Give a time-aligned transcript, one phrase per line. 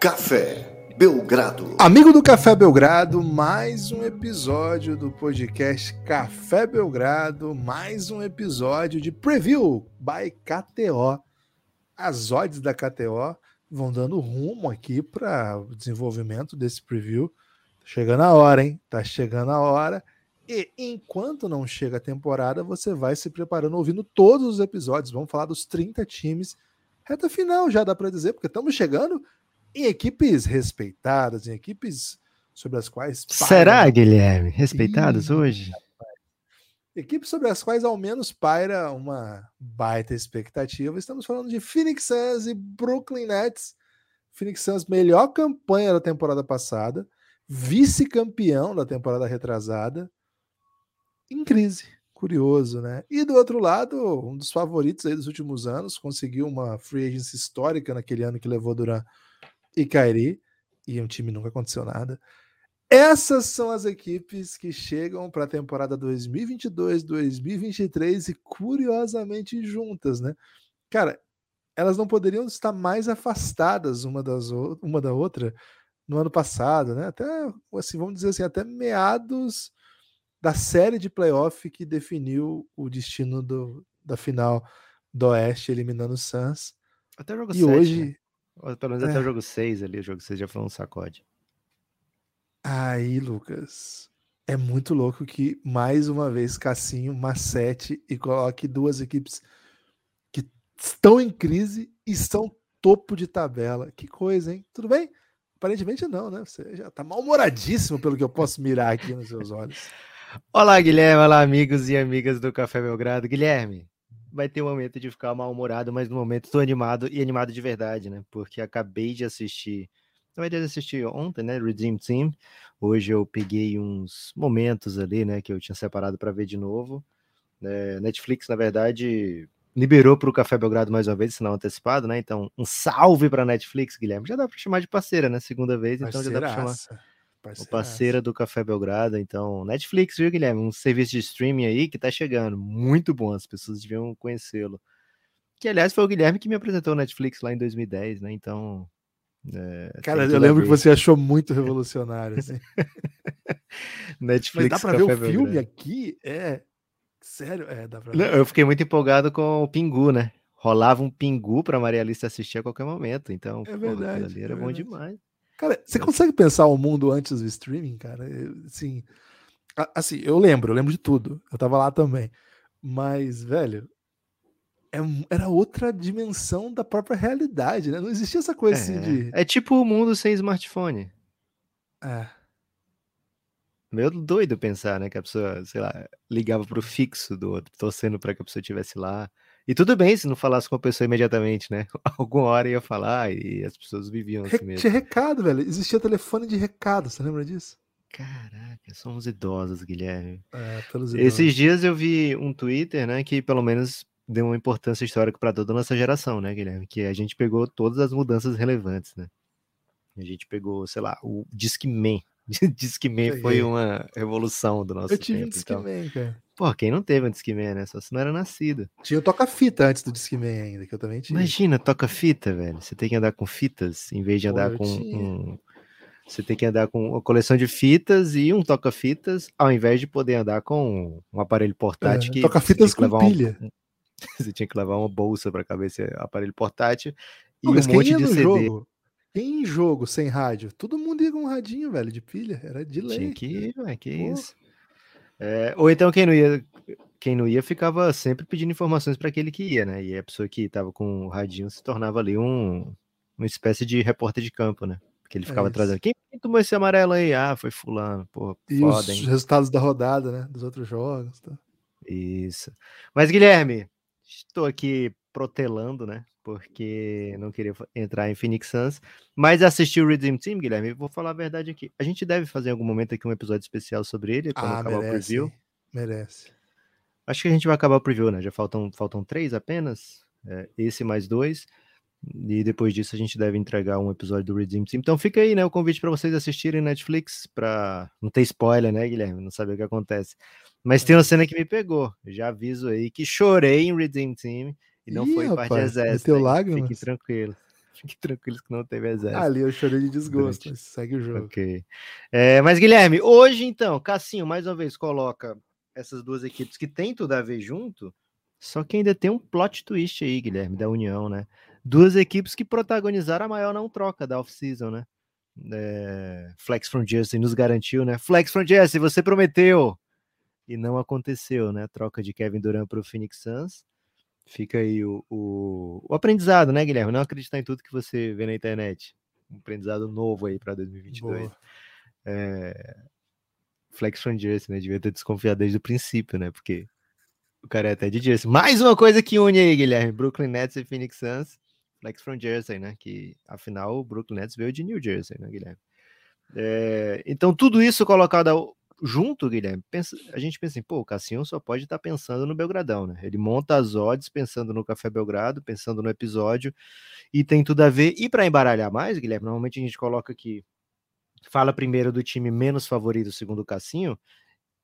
[0.00, 1.76] Café Belgrado.
[1.78, 9.12] Amigo do Café Belgrado, mais um episódio do podcast Café Belgrado, mais um episódio de
[9.12, 11.22] preview by KTO.
[11.94, 13.36] As odds da KTO
[13.70, 17.28] vão dando rumo aqui para o desenvolvimento desse preview.
[17.80, 18.80] Tá chegando a hora, hein?
[18.88, 20.02] Tá chegando a hora.
[20.48, 25.12] E enquanto não chega a temporada, você vai se preparando, ouvindo todos os episódios.
[25.12, 26.56] Vamos falar dos 30 times.
[27.04, 29.22] Reta final já dá para dizer, porque estamos chegando
[29.74, 32.18] em equipes respeitadas, em equipes
[32.52, 33.26] sobre as quais.
[33.28, 34.50] Será, Guilherme?
[34.50, 35.70] Respeitadas hoje?
[36.94, 40.98] Equipes sobre as quais ao menos paira uma baita expectativa.
[40.98, 43.74] Estamos falando de Phoenix Suns e Brooklyn Nets.
[44.32, 47.06] Phoenix Suns, melhor campanha da temporada passada,
[47.48, 50.10] vice-campeão da temporada retrasada,
[51.30, 51.84] em crise.
[52.12, 53.02] Curioso, né?
[53.08, 53.96] E do outro lado,
[54.28, 58.48] um dos favoritos aí dos últimos anos, conseguiu uma free agency histórica naquele ano que
[58.48, 59.02] levou Duran
[59.76, 60.42] e Kairi,
[60.86, 62.20] e um time nunca aconteceu nada.
[62.88, 70.34] Essas são as equipes que chegam para a temporada 2022-2023 e curiosamente juntas, né?
[70.90, 71.20] Cara,
[71.76, 75.54] elas não poderiam estar mais afastadas uma, das, uma da outra
[76.06, 77.06] no ano passado, né?
[77.06, 77.24] Até,
[77.74, 79.70] assim, vamos dizer assim, até meados
[80.42, 84.66] da série de playoff que definiu o destino do, da final
[85.14, 86.74] do Oeste, eliminando o Suns.
[87.16, 88.16] Até jogo e 7, hoje, né?
[88.78, 89.10] Pelo menos é.
[89.10, 91.24] até o jogo 6 ali, o jogo 6 já foi um sacode.
[92.62, 94.10] Aí, Lucas,
[94.46, 99.40] é muito louco que mais uma vez Cassinho macete e coloque duas equipes
[100.30, 100.44] que
[100.78, 103.90] estão em crise e estão topo de tabela.
[103.96, 104.64] Que coisa, hein?
[104.72, 105.10] Tudo bem?
[105.56, 106.40] Aparentemente não, né?
[106.44, 109.88] Você já tá mal-humoradíssimo pelo que eu posso mirar aqui nos seus olhos.
[110.52, 111.22] Olá, Guilherme.
[111.22, 113.28] Olá, amigos e amigas do Café Belgrado.
[113.28, 113.88] Guilherme,
[114.32, 117.60] vai ter um momento de ficar mal-humorado, mas no momento estou animado e animado de
[117.60, 118.24] verdade, né?
[118.30, 119.88] Porque acabei de assistir.
[120.36, 121.58] Na verdade, assisti ontem, né?
[121.58, 122.32] Redeem Team.
[122.80, 125.42] Hoje eu peguei uns momentos ali, né?
[125.42, 127.04] Que eu tinha separado para ver de novo.
[127.62, 132.18] É, Netflix, na verdade, liberou para o Café Belgrado mais uma vez, sinal antecipado, né?
[132.18, 134.26] Então, um salve para Netflix, Guilherme.
[134.26, 135.40] Já dá para chamar de parceira, né?
[135.40, 137.00] Segunda vez, então já dá para chamar.
[137.42, 137.70] Parceira.
[137.70, 140.60] parceira do Café Belgrado, então, Netflix, viu, Guilherme?
[140.60, 144.80] Um serviço de streaming aí que tá chegando, muito bom, as pessoas deviam conhecê-lo.
[145.58, 148.32] Que, aliás, foi o Guilherme que me apresentou o Netflix lá em 2010, né?
[148.32, 148.88] Então.
[149.54, 152.60] É, Cara, eu lembro que você achou muito revolucionário, assim.
[154.20, 154.70] Netflix.
[154.70, 156.18] Mas dá pra Café ver o filme aqui?
[156.22, 156.62] É.
[157.22, 157.66] Sério?
[157.68, 158.34] É, dá pra ver.
[158.34, 160.32] Eu fiquei muito empolgado com o Pingu, né?
[160.52, 163.62] Rolava um Pingu pra Maria Alice assistir a qualquer momento, então.
[163.66, 164.42] É verdade.
[164.42, 164.84] era é bom verdade.
[164.84, 165.29] demais.
[165.60, 168.26] Cara, você consegue pensar o mundo antes do streaming, cara?
[168.64, 169.04] Assim,
[169.94, 171.38] assim, eu lembro, eu lembro de tudo.
[171.52, 172.30] Eu tava lá também.
[172.80, 173.86] Mas, velho,
[174.90, 178.00] é, era outra dimensão da própria realidade, né?
[178.00, 179.30] Não existia essa coisa assim é, assim de.
[179.34, 181.12] É tipo o mundo sem smartphone.
[182.02, 182.26] É.
[183.92, 185.10] Meio doido pensar, né?
[185.10, 188.62] Que a pessoa, sei lá, ligava pro fixo do outro, torcendo para que a pessoa
[188.62, 189.30] estivesse lá.
[189.68, 191.86] E tudo bem se não falasse com a pessoa imediatamente, né?
[192.18, 194.80] Alguma hora ia falar e as pessoas viviam assim mesmo.
[194.80, 195.60] Tinha recado, velho.
[195.60, 197.76] Existia telefone de recado, você lembra disso?
[198.12, 200.42] Caraca, somos idosos, Guilherme.
[200.52, 201.26] É, pelos idosos.
[201.26, 205.52] Esses dias eu vi um Twitter, né, que pelo menos deu uma importância histórica para
[205.52, 206.86] toda a nossa geração, né, Guilherme?
[206.86, 209.28] Que a gente pegou todas as mudanças relevantes, né?
[210.16, 212.20] A gente pegou, sei lá, o Discman.
[212.74, 215.48] Discman foi uma revolução do nosso eu tive tempo.
[215.48, 216.10] Um Discman, então.
[216.10, 216.42] cara.
[216.56, 217.86] Pô, quem não teve um Discman, né?
[217.86, 218.88] Só se não era nascido.
[219.02, 221.38] Tinha o toca-fita antes do Discman ainda, que eu também tinha.
[221.38, 222.80] Imagina, toca-fita, velho.
[222.80, 225.58] Você tem que andar com fitas, em vez de Pô, andar com um...
[226.26, 230.06] Você tem que andar com uma coleção de fitas e um toca-fitas, ao invés de
[230.06, 232.40] poder andar com um aparelho portátil é, que.
[232.40, 233.56] Toca-fitas com pilha.
[233.60, 233.68] Um...
[234.38, 237.12] você tinha que levar uma bolsa para esse aparelho portátil
[237.62, 238.42] e Pô, um monte de CD.
[238.42, 238.88] Jogo?
[239.34, 243.00] Em jogo sem rádio, todo mundo ia com um radinho, velho, de pilha, era de
[243.00, 243.18] lei.
[243.18, 244.32] Tinha que ir, velho, que Pô.
[244.32, 244.54] isso.
[245.38, 246.64] É, ou então quem não ia,
[247.18, 250.02] quem não ia ficava sempre pedindo informações para aquele que ia, né?
[250.02, 252.92] E a pessoa que estava com o radinho se tornava ali um,
[253.38, 254.98] uma espécie de repórter de campo, né?
[255.22, 256.00] Porque ele ficava é trazendo.
[256.00, 257.32] Quem, quem tomou esse amarelo aí?
[257.32, 258.28] Ah, foi fulano.
[258.32, 259.24] Pô, e foda, os hein?
[259.26, 260.48] resultados da rodada, né?
[260.50, 261.40] Dos outros jogos.
[261.40, 261.56] Tá?
[262.04, 262.72] Isso.
[263.14, 263.86] Mas, Guilherme,
[264.26, 266.24] estou aqui protelando, né?
[266.42, 269.00] Porque não queria entrar em Phoenix Suns,
[269.36, 270.92] mas assisti o Redeem Team, Guilherme.
[270.92, 271.92] Vou falar a verdade aqui.
[271.98, 274.80] A gente deve fazer em algum momento aqui um episódio especial sobre ele quando ah,
[274.80, 275.52] acabar merece, o preview.
[275.92, 276.52] Merece.
[277.26, 278.40] Acho que a gente vai acabar o preview, né?
[278.40, 280.24] Já faltam, faltam três apenas.
[280.46, 281.66] É, esse mais dois.
[282.34, 285.00] E depois disso a gente deve entregar um episódio do Redeem Team.
[285.00, 285.64] Então fica aí, né?
[285.64, 289.42] O convite para vocês assistirem Netflix, para não ter spoiler, né, Guilherme?
[289.42, 290.36] Não saber o que acontece.
[290.84, 292.12] Mas tem uma cena que me pegou.
[292.26, 294.74] Já aviso aí que chorei em Redeem Team
[295.06, 296.30] e não Ih, foi rapaz, parte de exército.
[296.30, 296.82] Meteu lágrimas?
[296.82, 297.56] Fiquem tranquilos.
[297.94, 299.42] Fique tranquilos que não teve exército.
[299.42, 300.80] Ali eu chorei de desgosto, Durante...
[300.80, 301.46] segue o jogo.
[301.46, 301.84] Ok.
[302.32, 305.56] É, mas, Guilherme, hoje então, Cassinho, mais uma vez, coloca
[305.94, 308.14] essas duas equipes que tem tudo a ver junto,
[308.58, 311.46] só que ainda tem um plot twist aí, Guilherme, da União, né?
[311.84, 315.06] Duas equipes que protagonizaram a maior não troca da off-season, né?
[315.72, 318.18] É, Flex from Jersey nos garantiu, né?
[318.18, 319.98] Flex from Jersey, você prometeu!
[320.68, 321.88] E não aconteceu, né?
[321.88, 323.84] Troca de Kevin Durant para o Phoenix Suns.
[324.50, 327.12] Fica aí o, o, o, aprendizado, né, Guilherme?
[327.12, 329.14] Não acreditar em tudo que você vê na internet.
[329.48, 331.52] Um aprendizado novo aí para 2022.
[332.26, 332.96] É,
[333.92, 334.80] Flex from Jersey, né?
[334.80, 336.50] Devia ter desconfiado desde o princípio, né?
[336.50, 336.88] Porque
[337.62, 338.50] o cara é até de Jersey.
[338.50, 341.56] Mais uma coisa que une aí, Guilherme: Brooklyn Nets e Phoenix Suns.
[342.00, 342.96] Flex from Jersey, né?
[342.98, 345.78] Que afinal o Brooklyn Nets veio de New Jersey, né, Guilherme?
[346.56, 351.44] É, então, tudo isso colocado junto, Guilherme, pensa, a gente pensa assim, pô, o Cassinho
[351.44, 353.20] só pode estar tá pensando no Belgradão, né?
[353.22, 356.74] Ele monta as odds pensando no Café Belgrado, pensando no episódio,
[357.32, 358.14] e tem tudo a ver.
[358.16, 360.64] E para embaralhar mais, Guilherme, normalmente a gente coloca aqui,
[361.50, 364.18] fala primeiro do time menos favorito, segundo o Cassinho,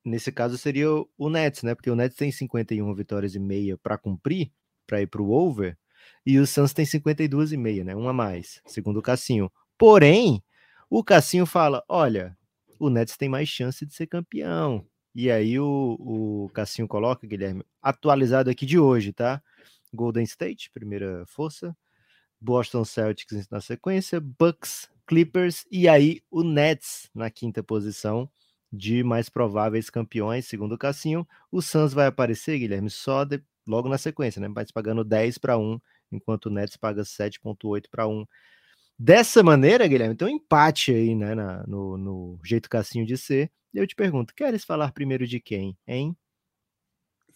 [0.05, 1.75] nesse caso seria o Nets, né?
[1.75, 4.53] Porque o Nets tem 51 vitórias e meia para cumprir,
[4.87, 5.77] para ir para o over,
[6.25, 7.95] e o Suns tem 52 e meia, né?
[7.95, 9.51] Uma a mais, segundo o Cassinho.
[9.79, 10.43] Porém,
[10.91, 12.37] o Cassinho fala: olha,
[12.79, 14.87] o Nets tem mais chance de ser campeão.
[15.15, 19.43] E aí o, o Cassinho coloca, Guilherme, atualizado aqui de hoje, tá?
[19.95, 21.77] Golden State, primeira força.
[22.41, 28.31] Boston Celtics na sequência, Bucks, Clippers e aí o Nets na quinta posição
[28.73, 31.27] de mais prováveis campeões, segundo o Cassinho.
[31.51, 34.49] O Suns vai aparecer, Guilherme, só de, logo na sequência, né?
[34.49, 35.81] Mas pagando 10 para 1,
[36.13, 38.27] enquanto o Nets paga 7.8 para 1.
[38.99, 43.51] Dessa maneira, Guilherme, tem um empate aí, né, na, no, no jeito Cassinho de ser.
[43.75, 46.17] E eu te pergunto, queres falar primeiro de quem, hein?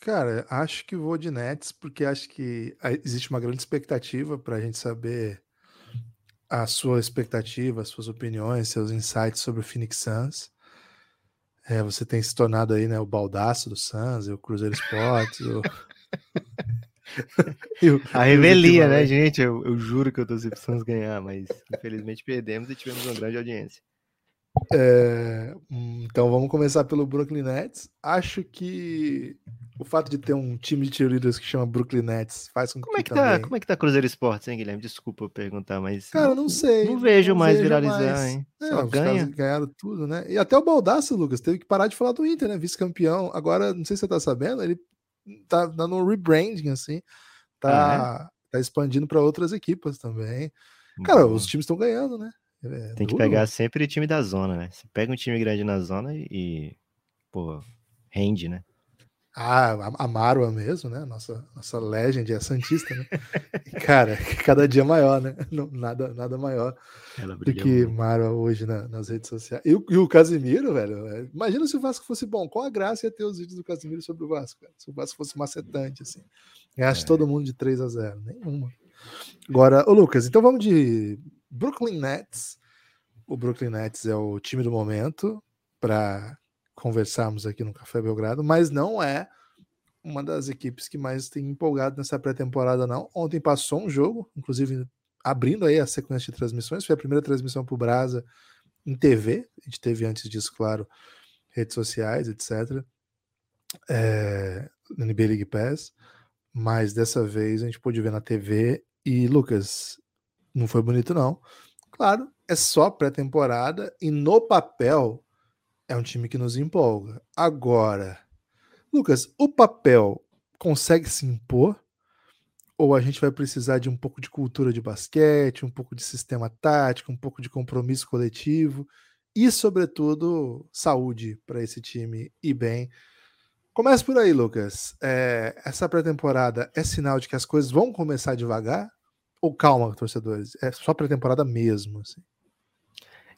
[0.00, 2.74] Cara, acho que vou de Nets, porque acho que
[3.04, 5.42] existe uma grande expectativa para a gente saber
[6.48, 10.50] a sua expectativa, as suas opiniões, seus insights sobre o Phoenix Suns.
[11.68, 15.60] É, você tem se tornado aí, né, o baldaço do Suns, o Cruzeiro Esportes, o...
[18.12, 19.40] a revelia, né, gente?
[19.40, 23.14] Eu, eu, juro que eu torci pro Suns ganhar, mas infelizmente perdemos e tivemos uma
[23.14, 23.82] grande audiência.
[24.72, 27.88] É, então vamos começar pelo Brooklyn Nets.
[28.02, 29.36] Acho que
[29.78, 32.96] o fato de ter um time de cheerleaders que chama Brooklyn Nets faz com como
[32.96, 33.32] que, é que tá, também...
[33.32, 34.82] tá, Como é que tá Cruzeiro Esportes, hein, Guilherme?
[34.82, 36.10] Desculpa perguntar, mas...
[36.10, 36.84] Cara, não sei.
[36.84, 38.32] Não, não vejo não mais vejo viralizar, mais.
[38.32, 38.46] hein?
[38.60, 39.26] É, Só ganha.
[39.26, 40.24] ganharam tudo, né?
[40.28, 42.58] E até o Baldaço, Lucas, teve que parar de falar do Inter, né?
[42.58, 43.30] Vice-campeão.
[43.32, 44.78] Agora, não sei se você tá sabendo, ele
[45.48, 47.02] tá dando um rebranding, assim.
[47.58, 48.52] Tá, é?
[48.52, 50.52] tá expandindo para outras equipas também.
[51.04, 52.30] Cara, os times estão ganhando, né?
[52.64, 54.68] É Tem que pegar sempre o time da zona, né?
[54.70, 56.76] Você pega um time grande na zona e,
[57.30, 57.62] pô,
[58.10, 58.62] rende, né?
[59.34, 61.04] Ah, a Marwa mesmo, né?
[61.04, 63.06] Nossa, nossa legend é Santista, né?
[63.86, 65.36] cara, cada dia maior, né?
[65.52, 66.76] Não, nada, nada maior
[67.38, 67.92] do que muito.
[67.92, 69.62] Marwa hoje na, nas redes sociais.
[69.64, 72.48] E o, e o Casimiro, velho, é, imagina se o Vasco fosse bom.
[72.48, 74.60] Qual a graça ia ter os vídeos do Casimiro sobre o Vasco?
[74.60, 74.72] Cara?
[74.76, 76.24] Se o Vasco fosse macetante, assim.
[76.76, 77.06] Ganhasse é.
[77.06, 78.68] todo mundo de 3 a 0 Nenhuma.
[79.48, 82.58] Agora, ô Lucas, então vamos de Brooklyn Nets.
[83.28, 85.40] O Brooklyn Nets é o time do momento
[85.80, 86.36] para
[86.80, 89.28] conversarmos aqui no Café Belgrado, mas não é
[90.02, 93.10] uma das equipes que mais tem empolgado nessa pré-temporada, não.
[93.14, 94.86] Ontem passou um jogo, inclusive
[95.22, 98.24] abrindo aí a sequência de transmissões, foi a primeira transmissão para o Brasa
[98.86, 100.88] em TV, a gente teve antes disso, claro,
[101.50, 102.82] redes sociais, etc.
[103.88, 105.92] É, NBA League Pass,
[106.52, 110.00] mas dessa vez a gente pôde ver na TV e, Lucas,
[110.54, 111.40] não foi bonito não.
[111.90, 115.22] Claro, é só pré-temporada e no papel
[115.90, 117.20] é um time que nos empolga.
[117.36, 118.16] Agora,
[118.92, 120.24] Lucas, o papel
[120.56, 121.78] consegue se impor?
[122.78, 126.02] Ou a gente vai precisar de um pouco de cultura de basquete, um pouco de
[126.04, 128.86] sistema tático, um pouco de compromisso coletivo
[129.34, 132.88] e, sobretudo, saúde para esse time ir bem.
[133.74, 134.96] Começa por aí, Lucas.
[135.02, 138.88] É, essa pré-temporada é sinal de que as coisas vão começar devagar?
[139.42, 140.56] Ou calma, torcedores?
[140.62, 142.00] É só pré-temporada mesmo?
[142.00, 142.22] Assim?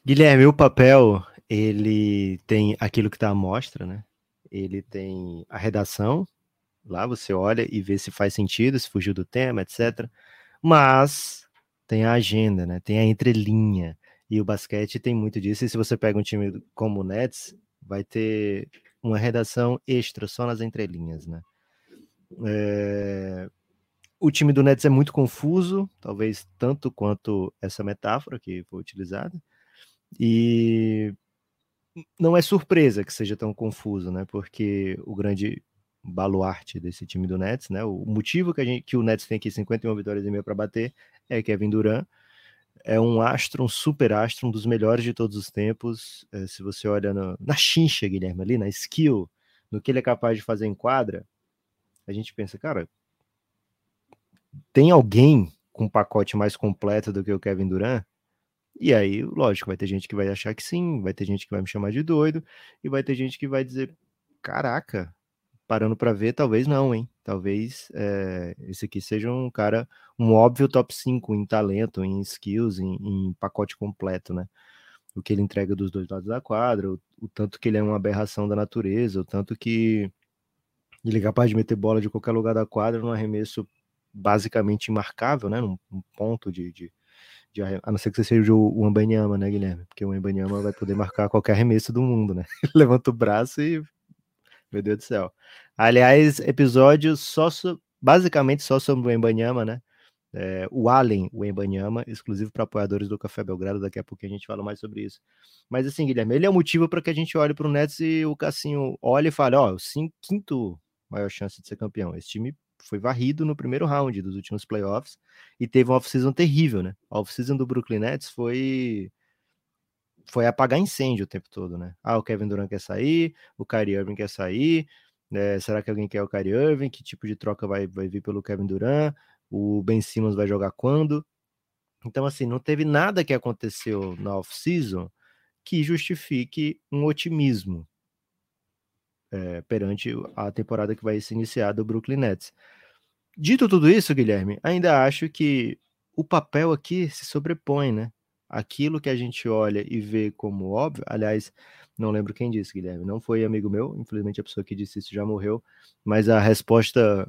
[0.04, 4.02] Guilherme, o papel ele tem aquilo que está à mostra, né?
[4.50, 6.26] Ele tem a redação,
[6.82, 10.08] lá você olha e vê se faz sentido, se fugiu do tema, etc.
[10.62, 11.46] Mas
[11.86, 12.80] tem a agenda, né?
[12.80, 13.98] Tem a entrelinha.
[14.30, 15.62] E o basquete tem muito disso.
[15.64, 18.66] E se você pega um time como o Nets, vai ter
[19.02, 21.42] uma redação extra só nas entrelinhas, né?
[22.46, 23.50] É...
[24.18, 29.38] O time do Nets é muito confuso, talvez tanto quanto essa metáfora que foi utilizada.
[30.18, 31.14] E
[32.18, 34.24] não é surpresa que seja tão confuso, né?
[34.26, 35.62] Porque o grande
[36.02, 37.84] baluarte desse time do Nets, né?
[37.84, 40.54] O motivo que, a gente, que o Nets tem aqui 51 vitórias e meia para
[40.54, 40.92] bater
[41.28, 42.06] é Kevin Durant.
[42.84, 46.26] é um astro, um super astro, um dos melhores de todos os tempos.
[46.32, 49.30] É, se você olha no, na chincha, Guilherme, ali, na skill,
[49.70, 51.26] no que ele é capaz de fazer em quadra,
[52.06, 52.88] a gente pensa, cara,
[54.72, 58.04] tem alguém com um pacote mais completo do que o Kevin Durant?
[58.80, 61.50] E aí, lógico, vai ter gente que vai achar que sim, vai ter gente que
[61.52, 62.44] vai me chamar de doido,
[62.82, 63.96] e vai ter gente que vai dizer:
[64.42, 65.14] caraca,
[65.66, 67.08] parando para ver, talvez não, hein?
[67.24, 69.88] Talvez é, esse aqui seja um cara,
[70.18, 74.48] um óbvio top 5 em talento, em skills, em, em pacote completo, né?
[75.14, 77.82] O que ele entrega dos dois lados da quadra, o, o, tanto que ele é
[77.82, 80.10] uma aberração da natureza, o tanto que
[81.04, 83.66] ele é capaz de meter bola de qualquer lugar da quadra num arremesso
[84.12, 85.60] basicamente imarcável, né?
[85.60, 86.92] Num, num ponto de, de,
[87.52, 89.84] de, a não ser que você seja o, Ambanyama, né, Guilherme?
[89.86, 92.44] Porque o Ambanyama vai poder marcar qualquer arremesso do mundo, né?
[92.74, 93.82] Levanta o braço e
[94.72, 95.32] meu Deus do céu.
[95.76, 99.82] Aliás, episódio só so, basicamente só sobre o Embanyama, né?
[100.34, 103.80] É, o Allen, o Embanyama, exclusivo para apoiadores do Café Belgrado.
[103.80, 105.20] Daqui a pouco a gente fala mais sobre isso.
[105.68, 108.00] Mas assim, Guilherme, ele é o motivo para que a gente olhe para o Nets
[108.00, 109.76] e o Cassinho olhe e fale: ó, oh,
[110.22, 110.80] quinto
[111.10, 112.16] maior chance de ser campeão.
[112.16, 115.18] Esse time foi varrido no primeiro round dos últimos playoffs
[115.58, 116.94] e teve uma off-season terrível, né?
[117.10, 119.10] A off-season do Brooklyn Nets foi
[120.30, 121.94] foi apagar incêndio o tempo todo, né?
[122.02, 124.86] Ah, o Kevin Durant quer sair, o Kyrie Irving quer sair,
[125.30, 125.58] né?
[125.60, 126.90] será que alguém quer o Kyrie Irving?
[126.90, 129.14] Que tipo de troca vai, vai vir pelo Kevin Durant?
[129.50, 131.24] O Ben Simmons vai jogar quando?
[132.06, 135.10] Então, assim, não teve nada que aconteceu na off-season
[135.64, 137.86] que justifique um otimismo
[139.32, 142.52] é, perante a temporada que vai se iniciar do Brooklyn Nets.
[143.36, 145.78] Dito tudo isso, Guilherme, ainda acho que
[146.14, 148.12] o papel aqui se sobrepõe, né?
[148.52, 151.50] aquilo que a gente olha e vê como óbvio, aliás,
[151.98, 155.12] não lembro quem disse, Guilherme, não foi amigo meu, infelizmente a pessoa que disse isso
[155.12, 155.64] já morreu,
[156.04, 157.26] mas a resposta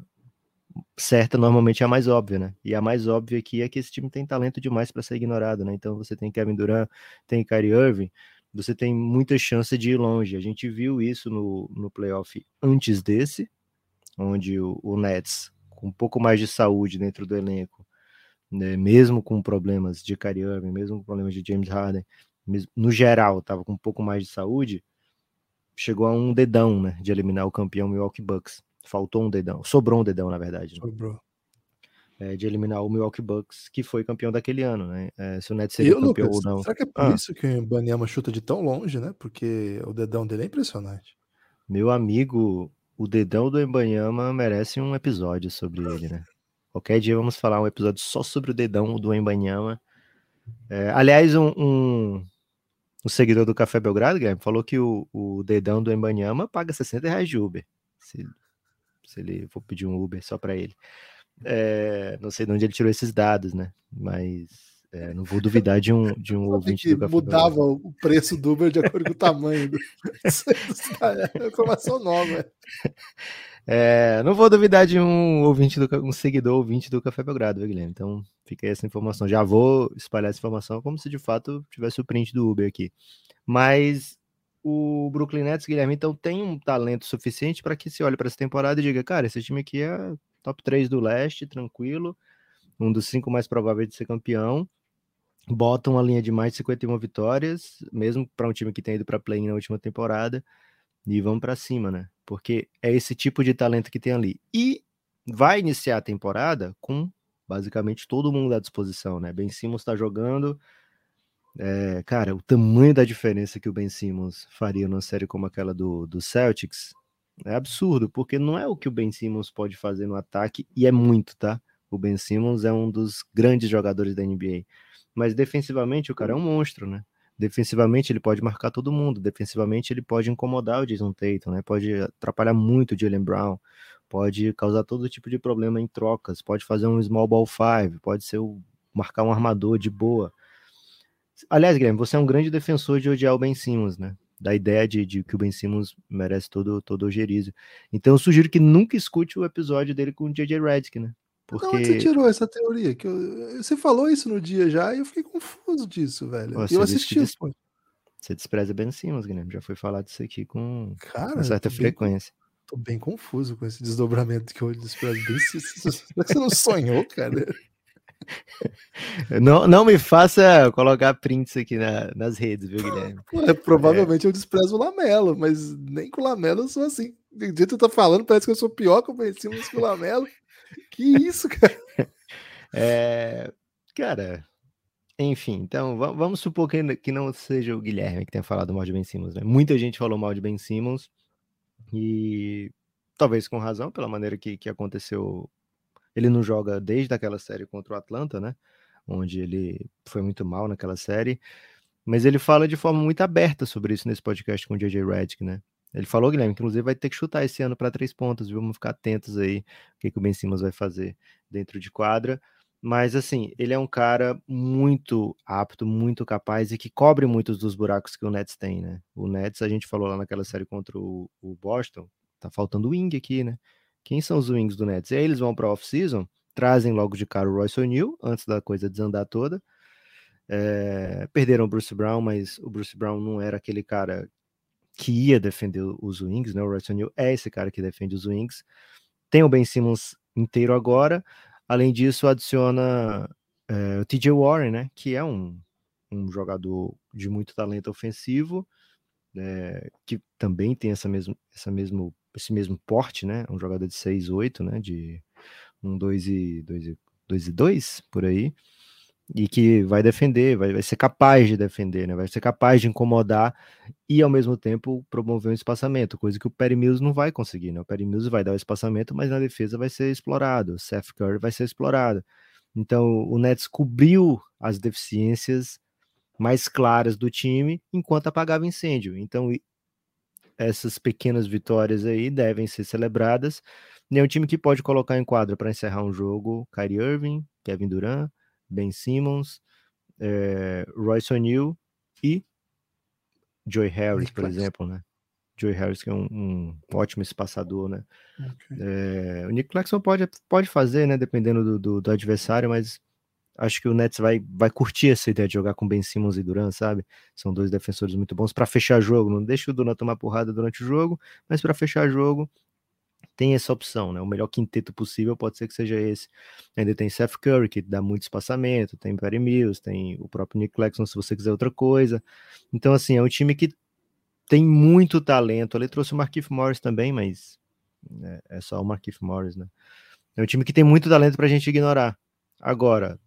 [0.97, 2.55] certa normalmente é a mais óbvia, né?
[2.63, 5.63] E a mais óbvia aqui é que esse time tem talento demais para ser ignorado,
[5.63, 5.73] né?
[5.73, 6.89] Então você tem Kevin Durant,
[7.27, 8.11] tem Kyrie Irving,
[8.53, 10.35] você tem muita chance de ir longe.
[10.35, 13.49] A gente viu isso no, no playoff antes desse,
[14.17, 17.85] onde o, o Nets, com um pouco mais de saúde dentro do elenco,
[18.51, 22.05] né, mesmo com problemas de Kyrie mesmo com problemas de James Harden,
[22.45, 24.83] mesmo, no geral, estava com um pouco mais de saúde,
[25.75, 28.61] chegou a um dedão, né, de eliminar o campeão Milwaukee Bucks.
[28.85, 30.75] Faltou um dedão, sobrou um dedão, na verdade.
[30.75, 31.17] Né?
[32.23, 35.09] É, de eliminar o Milwaukee Bucks, que foi campeão daquele ano, né?
[35.17, 36.63] É, se o Nets seria campeão Lucas, ou não.
[36.63, 37.09] Será que é por ah.
[37.09, 39.13] isso que o Banyama chuta de tão longe, né?
[39.19, 41.17] Porque o dedão dele é impressionante.
[41.67, 46.23] Meu amigo, o dedão do Embanyama merece um episódio sobre ele, né?
[46.71, 49.81] Qualquer dia vamos falar um episódio só sobre o dedão do Embanyama.
[50.69, 52.25] É, aliás, um, um,
[53.03, 57.05] um, seguidor do Café Belgrado, Guilherme, falou que o, o dedão do Embanyama paga 60
[57.09, 57.65] reais de Uber.
[57.99, 58.25] Se,
[59.05, 60.73] se ele for pedir um Uber só para ele.
[61.43, 63.71] É, não sei de onde ele tirou esses dados, né?
[63.91, 64.47] Mas
[64.93, 68.37] é, não vou duvidar de um, de um ouvinte que do Café mudava o preço
[68.37, 69.71] do Uber de acordo com o tamanho.
[69.71, 69.77] Do...
[71.43, 72.45] é informação nova.
[73.65, 77.69] É, não vou duvidar de um ouvinte do, um seguidor ouvinte do Café Belgrado, viu,
[77.69, 77.91] Guilherme?
[77.91, 79.27] Então fica aí essa informação.
[79.27, 82.91] Já vou espalhar essa informação como se de fato tivesse o print do Uber aqui.
[83.45, 84.15] Mas
[84.61, 88.37] o Brooklyn Nets, Guilherme, então tem um talento suficiente para que se olhe para essa
[88.37, 90.13] temporada e diga, cara, esse time aqui é
[90.43, 92.15] top 3 do leste, tranquilo,
[92.79, 94.69] um dos cinco mais prováveis de ser campeão.
[95.47, 99.05] Bota uma linha de mais de 51 vitórias, mesmo para um time que tem ido
[99.05, 100.43] para play na última temporada,
[101.05, 102.07] e vamos para cima, né?
[102.25, 104.39] porque é esse tipo de talento que tem ali.
[104.53, 104.83] E
[105.27, 107.09] vai iniciar a temporada com
[107.47, 109.31] basicamente todo mundo à disposição, né?
[109.33, 110.59] Ben Simmons está jogando.
[111.57, 115.73] É, cara, o tamanho da diferença que o Ben Simmons faria numa série como aquela
[115.73, 116.93] do, do Celtics
[117.45, 120.85] é absurdo, porque não é o que o Ben Simmons pode fazer no ataque, e
[120.85, 121.61] é muito, tá?
[121.89, 124.65] O Ben Simmons é um dos grandes jogadores da NBA.
[125.13, 127.03] Mas defensivamente o cara é um monstro, né?
[127.37, 131.61] Defensivamente ele pode marcar todo mundo, defensivamente ele pode incomodar o Jason Tatum, né?
[131.61, 133.57] Pode atrapalhar muito o Jalen Brown,
[134.07, 138.23] pode causar todo tipo de problema em trocas, pode fazer um small ball five, pode
[138.23, 138.61] ser o,
[138.93, 140.31] marcar um armador de boa.
[141.49, 144.15] Aliás, Guilherme, você é um grande defensor de odiar o Ben Simmons, né?
[144.43, 147.53] Da ideia de, de que o Ben Simmons merece todo, todo o gerízio.
[147.93, 151.13] Então eu sugiro que nunca escute o episódio dele com o JJ Redick, né?
[151.47, 151.65] Porque...
[151.65, 152.93] Não, você tirou essa teoria?
[152.93, 156.55] Que eu, você falou isso no dia já e eu fiquei confuso disso, velho.
[156.69, 157.19] Eu assisti.
[157.19, 157.37] Des...
[158.19, 159.53] Você despreza Ben Simmons, Guilherme.
[159.53, 162.33] Já foi falado isso aqui com Cara, uma certa frequência.
[162.33, 166.05] Bem, tô bem confuso com esse desdobramento que eu desprezo Ben Simmons.
[166.17, 167.45] Você não sonhou, cara?
[169.41, 173.21] Não, não me faça colocar prints aqui na, nas redes, viu, Guilherme?
[173.47, 174.29] É, provavelmente é.
[174.29, 177.15] eu desprezo o Lamelo, mas nem com o Lamelo eu sou assim.
[177.31, 179.77] De jeito que tá falando, parece que eu sou pior que o Ben Simmons que
[179.77, 180.27] o Lamelo.
[180.91, 181.79] Que isso, cara?
[182.75, 183.53] É,
[183.95, 184.43] cara,
[185.19, 188.91] Enfim, então vamos supor que, que não seja o Guilherme que tenha falado mal de
[188.91, 189.43] Ben Simmons, né?
[189.43, 191.07] Muita gente falou mal de Ben Simmons
[191.93, 192.71] e
[193.17, 195.49] talvez com razão, pela maneira que, que aconteceu.
[196.15, 198.55] Ele não joga desde aquela série contra o Atlanta, né?
[199.07, 201.39] Onde ele foi muito mal naquela série.
[202.05, 205.43] Mas ele fala de forma muito aberta sobre isso nesse podcast com o JJ Redick,
[205.43, 205.61] né?
[205.93, 208.59] Ele falou, Guilherme, que inclusive vai ter que chutar esse ano para três pontos, viu?
[208.59, 211.15] Vamos ficar atentos aí o que, que o Ben Simmons vai fazer
[211.49, 212.41] dentro de quadra.
[212.81, 217.75] Mas, assim, ele é um cara muito apto, muito capaz e que cobre muitos dos
[217.75, 219.01] buracos que o Nets tem, né?
[219.15, 223.15] O Nets, a gente falou lá naquela série contra o, o Boston, tá faltando wing
[223.15, 223.57] aqui, né?
[224.03, 225.11] Quem são os wings do Nets?
[225.11, 228.61] E aí eles vão para off-season, trazem logo de cara o Royce O'Neal, antes da
[228.61, 229.61] coisa desandar toda.
[230.49, 234.29] É, perderam o Bruce Brown, mas o Bruce Brown não era aquele cara
[234.95, 236.61] que ia defender os wings, né?
[236.61, 238.63] O Royce O'Neal é esse cara que defende os wings.
[239.29, 241.23] Tem o Ben Simmons inteiro agora.
[241.67, 243.27] Além disso, adiciona
[243.67, 244.89] é, o TJ Warren, né?
[244.95, 245.59] Que é um,
[246.11, 248.67] um jogador de muito talento ofensivo,
[249.35, 253.45] é, que também tem essa mesmo, essa mesmo, esse mesmo porte, né?
[253.49, 254.79] Um jogador de 6'8, né?
[254.79, 255.21] De
[255.83, 256.97] um 2 e 2 e
[257.27, 258.53] 2 e 2 por aí
[259.33, 262.15] e que vai defender, vai, vai ser capaz de defender, né?
[262.15, 263.55] vai ser capaz de incomodar
[264.07, 267.71] e ao mesmo tempo promover um espaçamento, coisa que o Perry Mills não vai conseguir.
[267.71, 267.79] Né?
[267.79, 271.13] O Perry Mills vai dar o espaçamento, mas na defesa vai ser explorado, o Seth
[271.15, 272.23] Curry vai ser explorado.
[272.75, 275.79] Então o Nets cobriu as deficiências
[276.37, 279.17] mais claras do time enquanto apagava incêndio.
[279.17, 279.49] Então
[280.57, 283.61] essas pequenas vitórias aí devem ser celebradas.
[284.11, 287.45] E é um time que pode colocar em quadra para encerrar um jogo Kyrie Irving,
[287.63, 288.29] Kevin Durant,
[288.69, 289.61] Ben Simmons,
[290.19, 291.77] é, Royce O'Neal
[292.23, 292.43] e
[293.65, 295.01] Joey Harris, por exemplo, né?
[295.55, 298.03] Joey Harris, que é um, um ótimo espaçador, né?
[298.39, 298.77] Okay.
[298.79, 301.17] É, o Nick Claxton pode, pode fazer, né?
[301.17, 302.99] Dependendo do, do, do, adversário, mas
[303.57, 306.43] acho que o Nets vai, vai curtir essa ideia de jogar com Ben Simmons e
[306.43, 307.05] Durant, sabe?
[307.35, 309.29] São dois defensores muito bons para fechar jogo.
[309.29, 312.49] Não deixa o Durant tomar porrada durante o jogo, mas para fechar jogo
[313.35, 314.21] tem essa opção, né?
[314.21, 316.27] O melhor quinteto possível pode ser que seja esse.
[316.75, 320.73] Ainda tem Seth Curry, que dá muito espaçamento, tem Perry Mills, tem o próprio Nick
[320.73, 322.23] Claxton, se você quiser outra coisa.
[322.71, 323.69] Então, assim, é um time que
[324.47, 325.77] tem muito talento.
[325.77, 327.57] Ele trouxe o Marquinhos Morris também, mas
[328.09, 329.67] né, é só o Marquinhos Morris, né?
[330.35, 332.17] É um time que tem muito talento pra gente ignorar.
[332.61, 333.19] Agora,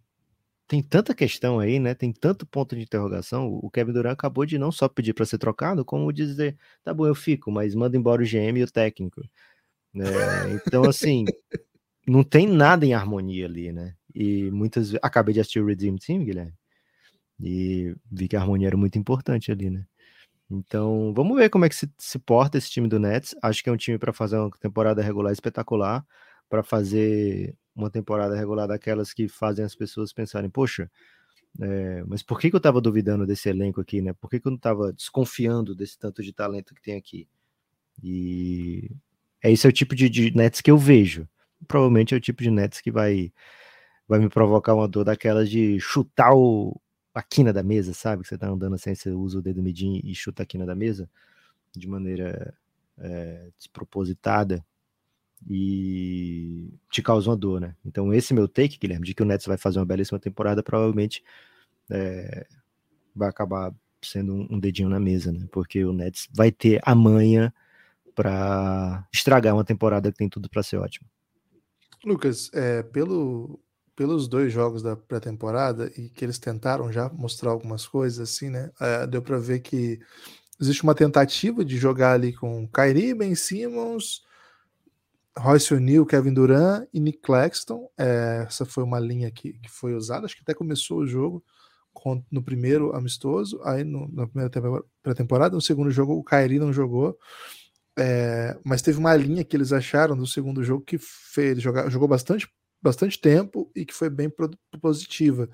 [0.67, 1.95] tem tanta questão aí, né?
[1.95, 3.47] Tem tanto ponto de interrogação.
[3.47, 7.07] O Kevin Durant acabou de não só pedir para ser trocado, como dizer, tá bom,
[7.07, 9.21] eu fico, mas manda embora o GM e o técnico.
[9.93, 10.05] Né?
[10.67, 11.25] Então, assim,
[12.07, 13.95] não tem nada em harmonia ali, né?
[14.13, 14.99] E muitas vezes.
[15.03, 16.53] Acabei de assistir o Redeem Team, Guilherme,
[17.39, 19.85] e vi que a harmonia era muito importante ali, né?
[20.49, 23.35] Então, vamos ver como é que se, se porta esse time do Nets.
[23.41, 26.05] Acho que é um time para fazer uma temporada regular espetacular,
[26.49, 30.89] para fazer uma temporada regular daquelas que fazem as pessoas pensarem, poxa,
[31.59, 34.13] é, mas por que, que eu estava duvidando desse elenco aqui, né?
[34.13, 37.27] Por que, que eu não estava desconfiando desse tanto de talento que tem aqui?
[38.03, 38.91] E
[39.41, 41.27] é esse é o tipo de, de nets que eu vejo.
[41.67, 43.31] Provavelmente é o tipo de nets que vai
[44.07, 46.79] vai me provocar uma dor daquelas de chutar o,
[47.13, 48.23] a quina da mesa, sabe?
[48.23, 50.75] Que você tá andando assim, você usa o dedo midinho e chuta a quina da
[50.75, 51.09] mesa
[51.75, 52.53] de maneira
[52.97, 54.65] é, despropositada
[55.49, 57.75] e te causa uma dor, né?
[57.85, 61.23] Então esse meu take, Guilherme, de que o Nets vai fazer uma belíssima temporada, provavelmente
[61.89, 62.47] é,
[63.15, 65.47] vai acabar sendo um, um dedinho na mesa, né?
[65.51, 67.53] Porque o Nets vai ter a manha
[68.15, 71.07] para estragar uma temporada que tem tudo para ser ótima.
[72.03, 73.59] Lucas, é, pelo,
[73.95, 78.71] pelos dois jogos da pré-temporada e que eles tentaram já mostrar algumas coisas assim, né?
[78.79, 79.99] É, deu para ver que
[80.59, 84.23] existe uma tentativa de jogar ali com Kyrie, Ben Simmons,
[85.37, 87.89] Royce O'Neal, Kevin Durant e Nick Claxton.
[87.97, 91.43] É, essa foi uma linha que, que foi usada, acho que até começou o jogo
[92.31, 94.51] no primeiro amistoso, aí no, na primeira
[95.01, 97.17] pré-temporada, no segundo jogo o Kyrie não jogou.
[97.97, 102.07] É, mas teve uma linha que eles acharam do segundo jogo que fez, jogar, jogou
[102.07, 102.47] bastante,
[102.79, 104.31] bastante tempo e que foi bem
[104.79, 105.49] positiva.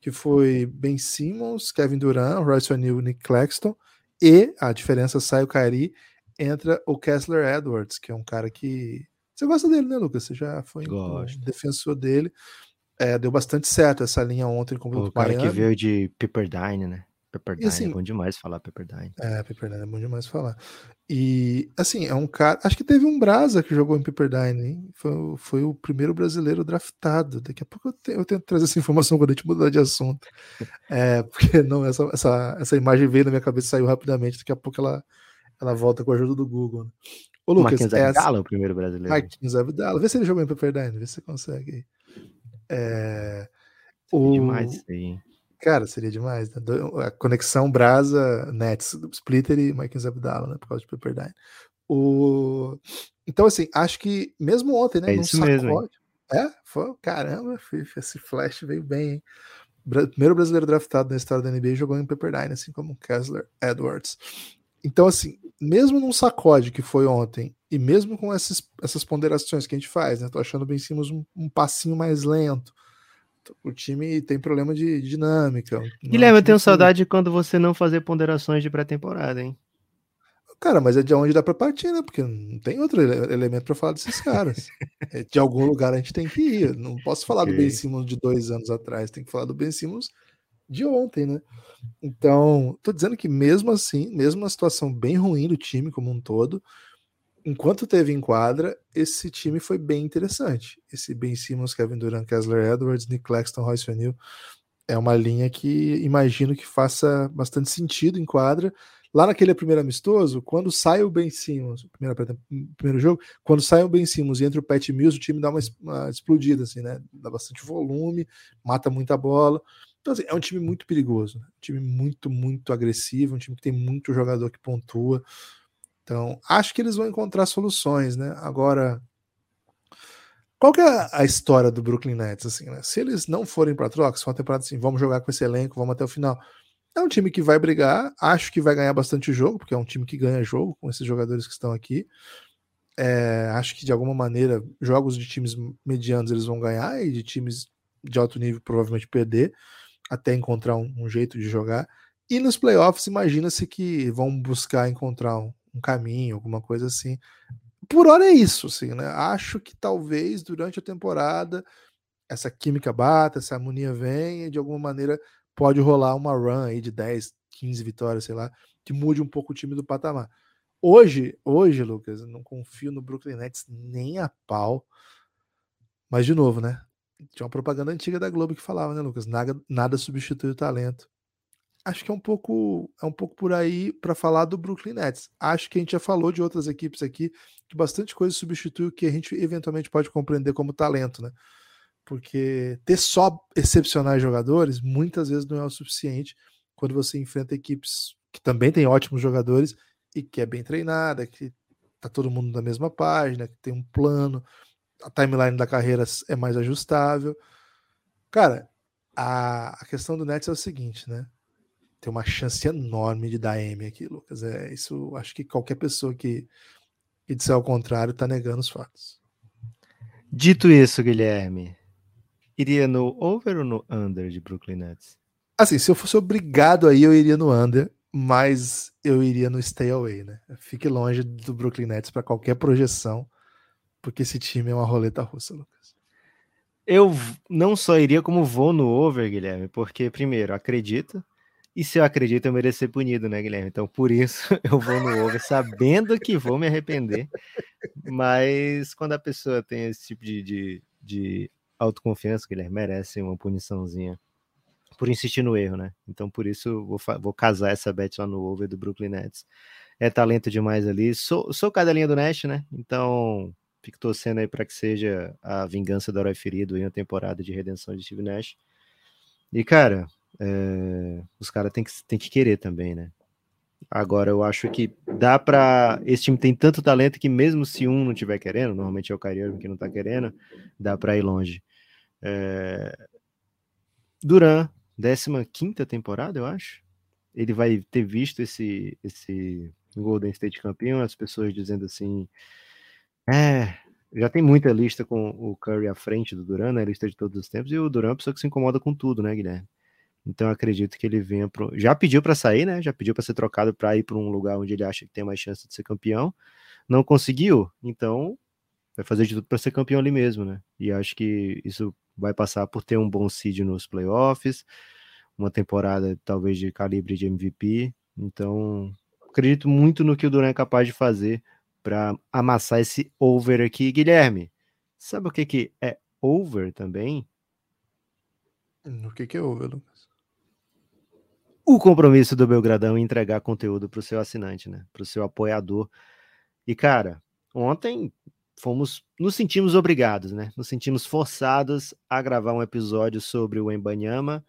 [0.00, 3.74] Que foi Ben Simmons, Kevin Durant, Royce O'Neal, Nick Claxton
[4.22, 5.92] e a diferença sai o Kyrie,
[6.38, 9.07] entra o Kessler Edwards, que é um cara que.
[9.38, 10.24] Você gosta dele, né, Lucas?
[10.24, 12.32] Você já foi um defensor dele.
[12.98, 15.44] É, deu bastante certo essa linha ontem com o cara Miami.
[15.44, 17.04] que veio de Pepperdine, né?
[17.30, 19.12] Pepperdine é assim, é bom demais falar Pepperdine.
[19.20, 20.56] É, Pepperdine é bom demais falar.
[21.08, 22.58] E, assim, é um cara.
[22.64, 24.90] Acho que teve um Brasa que jogou em Pepperdine, hein?
[24.96, 27.40] Foi, foi o primeiro brasileiro draftado.
[27.40, 29.78] Daqui a pouco eu, te, eu tento trazer essa informação quando a gente mudar de
[29.78, 30.26] assunto.
[30.90, 34.38] É, porque não, essa, essa, essa imagem veio na minha cabeça e saiu rapidamente.
[34.38, 35.04] Daqui a pouco ela,
[35.60, 36.84] ela volta com a ajuda do Google.
[36.84, 36.90] Né?
[37.46, 39.08] Ô, Lucas, Marquinhos é Abdala, o primeiro brasileiro.
[39.08, 40.00] Marquinhos Abdala.
[40.00, 41.86] Vê se ele jogou em Pepperdine, vê se você consegue.
[42.68, 43.48] É,
[44.12, 44.32] o...
[44.32, 45.18] Demais isso aí.
[45.60, 46.50] Cara, seria demais.
[46.50, 46.62] Né?
[47.04, 50.56] A conexão Brasa, Nets, Splitter e Mike Zabdala, né?
[50.58, 51.34] Por causa de Pepperdine.
[51.88, 52.78] O...
[53.26, 55.12] Então, assim, acho que mesmo ontem, né?
[55.12, 55.88] É isso mesmo.
[56.32, 57.58] É, foi, caramba,
[57.96, 59.22] esse flash veio bem, hein?
[60.10, 64.18] Primeiro brasileiro draftado na história da NBA jogou em Pepperdine, assim como Kessler Edwards.
[64.84, 69.74] Então, assim, mesmo num sacode que foi ontem, e mesmo com essas, essas ponderações que
[69.74, 70.28] a gente faz, né?
[70.30, 72.72] Tô achando bem Simmons um, um passinho mais lento.
[73.62, 75.80] O time tem problema de, de dinâmica.
[76.02, 79.56] Guilherme, é um eu tenho saudade quando você não fazer ponderações de pré-temporada, hein?
[80.60, 82.02] Cara, mas é de onde dá para partir, né?
[82.02, 84.68] Porque não tem outro elemento para falar desses caras.
[85.12, 86.76] é, de algum lugar a gente tem que ir.
[86.76, 87.54] Não posso falar okay.
[87.54, 90.10] do Ben Simmons de dois anos atrás, tem que falar do Ben Simmons
[90.68, 91.40] de ontem, né?
[92.02, 96.20] Então, tô dizendo que mesmo assim, mesmo uma situação bem ruim do time como um
[96.20, 96.62] todo,
[97.44, 100.80] enquanto teve em quadra, esse time foi bem interessante.
[100.92, 104.14] Esse Ben Simmons, Kevin Durant, Kessler Edwards, Nick Claxton, Royce O'Neal
[104.90, 108.72] é uma linha que imagino que faça bastante sentido em quadra
[109.12, 112.38] Lá naquele primeiro amistoso, quando sai o Ben Simmons, primeiro,
[112.76, 115.48] primeiro jogo, quando sai o Ben Simmons e entra o Pat Mills, o time dá
[115.48, 117.00] uma, uma, explodida, assim, né?
[117.10, 118.28] Dá bastante volume,
[118.62, 119.62] mata muita bola.
[120.08, 121.44] Então, assim, é um time muito perigoso, né?
[121.46, 125.22] um time muito, muito agressivo, um time que tem muito jogador que pontua.
[126.02, 128.34] Então, acho que eles vão encontrar soluções, né?
[128.38, 129.02] Agora,
[130.58, 132.80] qual que é a história do Brooklyn Nets, assim, né?
[132.82, 135.44] Se eles não forem para troca, se for uma temporada assim, vamos jogar com esse
[135.44, 136.38] elenco, vamos até o final
[136.96, 139.84] é um time que vai brigar, acho que vai ganhar bastante jogo, porque é um
[139.84, 142.06] time que ganha jogo com esses jogadores que estão aqui.
[142.98, 147.22] É, acho que de alguma maneira, jogos de times medianos eles vão ganhar e de
[147.22, 147.68] times
[148.02, 149.52] de alto nível provavelmente perder,
[150.08, 151.88] até encontrar um, um jeito de jogar.
[152.30, 157.18] E nos playoffs, imagina-se que vão buscar encontrar um, um, caminho, alguma coisa assim.
[157.88, 159.06] Por hora é isso, assim, né?
[159.06, 161.64] Acho que talvez durante a temporada
[162.28, 165.18] essa química bata, essa harmonia venha e de alguma maneira
[165.56, 168.52] pode rolar uma run aí de 10, 15 vitórias, sei lá,
[168.84, 170.28] que mude um pouco o time do patamar.
[170.80, 174.86] Hoje, hoje, Lucas, não confio no Brooklyn Nets nem a pau.
[176.08, 176.80] Mas, de novo, né?
[177.34, 179.26] Tinha uma propaganda antiga da Globo que falava, né, Lucas?
[179.26, 181.08] Nada, nada substitui o talento.
[181.84, 185.30] Acho que é um pouco, é um pouco por aí para falar do Brooklyn Nets.
[185.40, 187.30] Acho que a gente já falou de outras equipes aqui
[187.68, 191.30] que bastante coisa substitui o que a gente eventualmente pode compreender como talento, né?
[192.08, 196.34] porque ter só excepcionais jogadores muitas vezes não é o suficiente
[196.74, 199.74] quando você enfrenta equipes que também têm ótimos jogadores
[200.16, 201.52] e que é bem treinada, que
[202.00, 204.42] tá todo mundo na mesma página, que tem um plano,
[205.02, 207.36] a timeline da carreira é mais ajustável.
[208.30, 208.68] Cara,
[209.16, 211.26] a, a questão do Nets é o seguinte, né?
[212.00, 214.42] Tem uma chance enorme de dar M aqui, Lucas.
[214.42, 215.16] É isso.
[215.16, 216.46] Acho que qualquer pessoa que,
[217.26, 219.18] que disser ao contrário tá negando os fatos.
[220.30, 221.76] Dito isso, Guilherme,
[222.56, 225.18] iria no over ou no under de Brooklyn Nets?
[225.56, 229.90] Assim, se eu fosse obrigado aí, eu iria no under, mas eu iria no stay
[229.90, 230.38] away, né?
[230.60, 233.28] Fique longe do Brooklyn Nets para qualquer projeção,
[234.02, 235.94] porque esse time é uma roleta russa, Lucas.
[236.86, 237.12] Eu
[237.50, 241.22] não só iria como vou no over, Guilherme, porque primeiro, acredito,
[241.76, 243.68] e se eu acredito, eu mereço ser punido, né, Guilherme?
[243.68, 247.28] Então, por isso, eu vou no over, sabendo que vou me arrepender.
[248.04, 254.18] Mas quando a pessoa tem esse tipo de, de, de autoconfiança, ele merece uma puniçãozinha
[254.98, 255.92] por insistir no erro, né?
[256.08, 259.46] Então, por isso, vou, vou casar essa bet lá no over do Brooklyn Nets.
[260.00, 261.14] É talento demais ali.
[261.14, 262.64] Sou, sou cadelinha do Nash, né?
[262.72, 267.42] Então, fico torcendo aí para que seja a vingança do herói ferido em uma temporada
[267.42, 268.56] de redenção de Steve Nash.
[269.52, 270.06] E, cara,
[270.40, 273.10] é, os caras têm que, têm que querer também, né?
[273.90, 278.04] Agora, eu acho que dá para Esse time tem tanto talento que, mesmo se um
[278.04, 280.34] não estiver querendo, normalmente é o Kyrie que não tá querendo,
[280.78, 281.62] dá para ir longe.
[282.20, 282.96] É...
[284.22, 284.68] Duran,
[285.52, 286.82] 15 temporada, eu acho.
[287.34, 292.28] Ele vai ter visto esse, esse Golden State campeão, as pessoas dizendo assim:
[293.30, 293.74] é,
[294.12, 296.84] já tem muita lista com o Curry à frente do Duran, né?
[296.84, 298.94] Lista de todos os tempos, e o Duran é uma pessoa que se incomoda com
[298.94, 299.68] tudo, né, Guilherme?
[300.26, 301.70] Então acredito que ele venha pro.
[301.78, 302.82] Já pediu para sair, né?
[302.82, 305.24] Já pediu para ser trocado para ir para um lugar onde ele acha que tem
[305.24, 306.34] mais chance de ser campeão.
[306.88, 308.38] Não conseguiu, então
[308.96, 310.60] vai fazer de tudo para ser campeão ali mesmo, né?
[310.78, 314.64] E acho que isso vai passar por ter um bom seed nos playoffs,
[315.38, 317.94] uma temporada talvez de calibre de MVP.
[318.18, 318.94] Então,
[319.30, 321.42] acredito muito no que o Duran é capaz de fazer
[321.88, 323.90] para amassar esse over aqui.
[323.90, 324.52] Guilherme,
[324.98, 327.26] sabe o que, que é over também?
[328.84, 330.06] O que, que é over, Lucas?
[331.64, 334.84] O compromisso do Belgradão em entregar conteúdo para o seu assinante, né?
[334.92, 335.88] Para o seu apoiador.
[336.66, 337.22] E, cara,
[337.54, 338.12] ontem
[338.60, 340.52] fomos, nos sentimos obrigados, né?
[340.58, 344.44] Nos sentimos forçados a gravar um episódio sobre o Embanyama,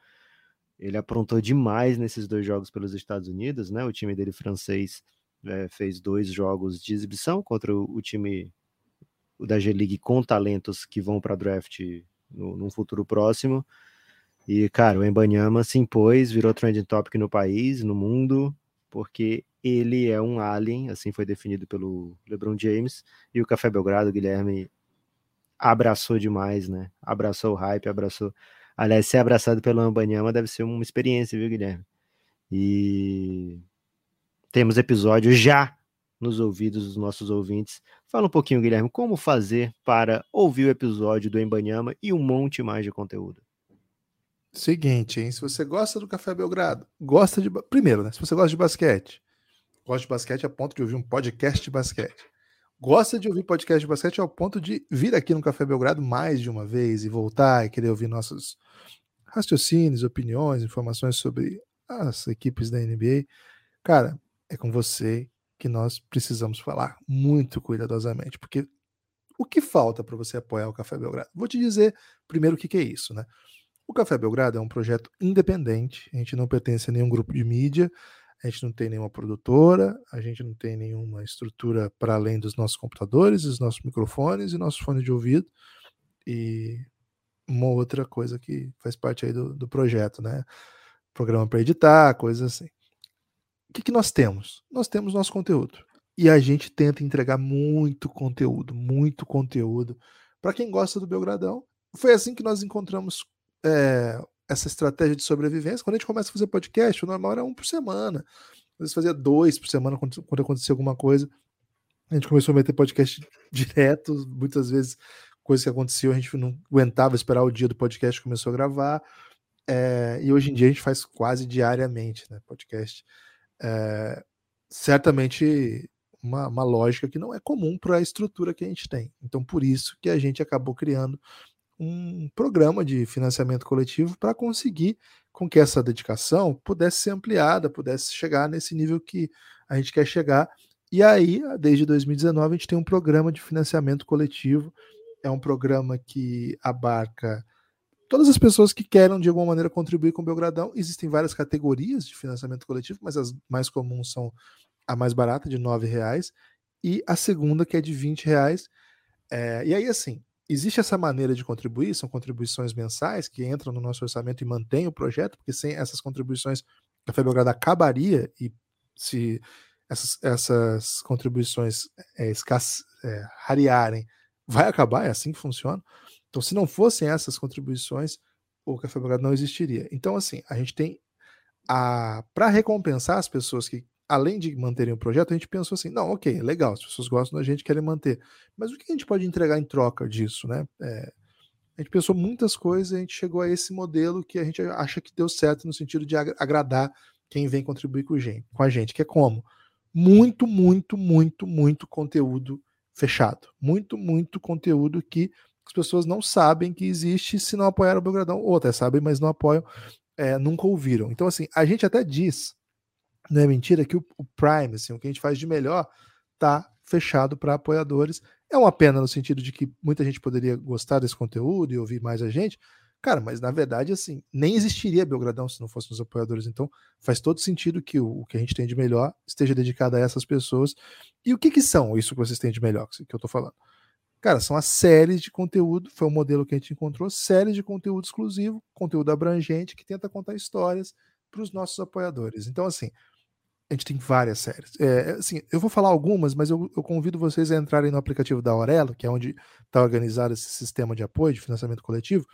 [0.78, 3.86] Ele aprontou demais nesses dois jogos pelos Estados Unidos, né?
[3.86, 5.02] O time dele francês
[5.46, 8.52] é, fez dois jogos de exibição contra o, o time
[9.40, 11.80] da G-League com talentos que vão para draft
[12.30, 13.66] no, num futuro próximo.
[14.48, 18.56] E, cara, o Embanyama se impôs, virou trending topic no país, no mundo,
[18.90, 24.12] porque ele é um alien, assim foi definido pelo LeBron James, e o Café Belgrado,
[24.12, 24.70] Guilherme,
[25.58, 26.92] abraçou demais, né?
[27.02, 28.34] Abraçou o hype, abraçou.
[28.76, 31.86] Aliás, ser abraçado pelo Embanyama deve ser uma experiência, viu, Guilherme?
[32.52, 33.60] E
[34.52, 35.78] temos episódio já
[36.20, 37.82] nos ouvidos dos nossos ouvintes.
[38.08, 42.62] Fala um pouquinho, Guilherme, como fazer para ouvir o episódio do Embanyama e um monte
[42.62, 43.42] mais de conteúdo.
[44.52, 45.32] Seguinte, hein?
[45.32, 47.50] Se você gosta do Café Belgrado, gosta de.
[47.70, 48.12] Primeiro, né?
[48.12, 49.22] Se você gosta de basquete,
[49.86, 52.26] gosta de basquete a ponto de ouvir um podcast de basquete.
[52.82, 56.40] Gosta de ouvir podcast de basquete ao ponto de vir aqui no Café Belgrado mais
[56.40, 58.58] de uma vez e voltar e querer ouvir nossos
[59.26, 63.26] raciocínios, opiniões, informações sobre as equipes da NBA.
[63.84, 68.68] Cara, é com você que nós precisamos falar muito cuidadosamente, porque
[69.38, 71.30] o que falta para você apoiar o Café Belgrado?
[71.34, 71.96] Vou te dizer
[72.28, 73.26] primeiro o que, que é isso, né?
[73.88, 77.44] O Café Belgrado é um projeto independente, a gente não pertence a nenhum grupo de
[77.44, 77.92] mídia,
[78.44, 82.56] a gente não tem nenhuma produtora, a gente não tem nenhuma estrutura para além dos
[82.56, 85.46] nossos computadores, dos nossos microfones e nossos fones de ouvido.
[86.26, 86.78] E
[87.48, 90.44] uma outra coisa que faz parte aí do, do projeto, né?
[91.14, 92.70] Programa para editar, coisas assim
[93.70, 94.64] o que, que nós temos?
[94.72, 95.78] Nós temos nosso conteúdo.
[96.18, 99.98] E a gente tenta entregar muito conteúdo, muito conteúdo.
[100.42, 101.64] Para quem gosta do Belgradão,
[101.96, 103.24] foi assim que nós encontramos
[103.64, 105.84] é, essa estratégia de sobrevivência.
[105.84, 108.26] Quando a gente começa a fazer podcast, o normal era um por semana.
[108.74, 111.30] Às vezes fazia dois por semana quando, quando acontecia alguma coisa.
[112.10, 114.98] A gente começou a meter podcast direto, muitas vezes
[115.44, 119.04] coisas que aconteciam, a gente não aguentava esperar o dia do podcast, começou a gravar.
[119.68, 122.40] É, e hoje em dia a gente faz quase diariamente, né?
[122.46, 123.06] Podcast
[123.62, 124.24] é,
[124.70, 125.90] certamente
[126.22, 129.12] uma, uma, lógica que não é comum para a estrutura que a gente tem.
[129.22, 131.20] Então, por isso que a gente acabou criando
[131.80, 134.98] um programa de financiamento coletivo para conseguir
[135.32, 139.32] com que essa dedicação pudesse ser ampliada, pudesse chegar nesse nível que
[139.68, 140.50] a gente quer chegar.
[140.92, 144.74] E aí, desde 2019, a gente tem um programa de financiamento coletivo.
[145.24, 147.46] É um programa que abarca
[148.10, 150.72] todas as pessoas que querem de alguma maneira contribuir com o Belgradão.
[150.76, 154.34] Existem várias categorias de financiamento coletivo, mas as mais comuns são
[154.88, 156.34] a mais barata, de R$ reais,
[156.84, 158.68] e a segunda, que é de R$ reais.
[159.32, 163.80] É, e aí, assim, existe essa maneira de contribuir, são contribuições mensais que entram no
[163.80, 166.64] nosso orçamento e mantêm o projeto, porque sem essas contribuições,
[167.04, 168.52] a Café Belgrado acabaria e
[168.96, 169.40] se
[169.88, 171.84] essas, essas contribuições
[172.18, 174.08] é, escasse, é, rarearem,
[174.48, 175.84] vai acabar, é assim que funciona.
[176.30, 178.18] Então, se não fossem essas contribuições,
[178.66, 179.88] o Café Belgrado não existiria.
[179.92, 181.00] Então, assim, a gente tem
[181.68, 185.90] a para recompensar as pessoas que além de manterem o projeto, a gente pensou assim,
[185.90, 188.20] não, ok, legal, as pessoas gostam da gente, querem manter,
[188.58, 190.68] mas o que a gente pode entregar em troca disso, né?
[190.82, 191.14] É,
[191.78, 195.00] a gente pensou muitas coisas, a gente chegou a esse modelo que a gente acha
[195.00, 196.92] que deu certo no sentido de agradar
[197.30, 199.46] quem vem contribuir com a gente, que é como?
[199.94, 202.62] Muito, muito, muito, muito conteúdo
[202.94, 203.48] fechado.
[203.62, 205.32] Muito, muito conteúdo que
[205.70, 209.20] as pessoas não sabem que existe se não apoiaram o Belgradão, ou até sabem, mas
[209.20, 209.64] não apoiam,
[210.18, 211.12] é, nunca ouviram.
[211.12, 212.56] Então, assim, a gente até diz,
[213.30, 215.88] não é mentira, que o, o Prime, assim, o que a gente faz de melhor,
[216.40, 218.20] tá fechado para apoiadores.
[218.52, 222.02] É uma pena no sentido de que muita gente poderia gostar desse conteúdo e ouvir
[222.02, 222.58] mais a gente.
[223.00, 226.48] Cara, mas na verdade, assim, nem existiria Belgradão se não fossem os apoiadores.
[226.48, 226.68] Então,
[227.00, 230.00] faz todo sentido que o, o, que a gente tem de melhor esteja dedicado a
[230.00, 230.74] essas pessoas.
[231.24, 233.54] E o que, que são isso que vocês têm de melhor que eu tô falando?
[234.22, 237.64] Cara, são as séries de conteúdo, foi o modelo que a gente encontrou, séries de
[237.64, 240.94] conteúdo exclusivo, conteúdo abrangente, que tenta contar histórias
[241.32, 242.48] para os nossos apoiadores.
[242.48, 242.92] Então, assim,
[243.70, 244.74] a gente tem várias séries.
[244.80, 248.42] É, assim, eu vou falar algumas, mas eu, eu, convido vocês a entrarem no aplicativo
[248.42, 252.26] da Aurelo, que é onde está organizado esse sistema de apoio, de financiamento coletivo,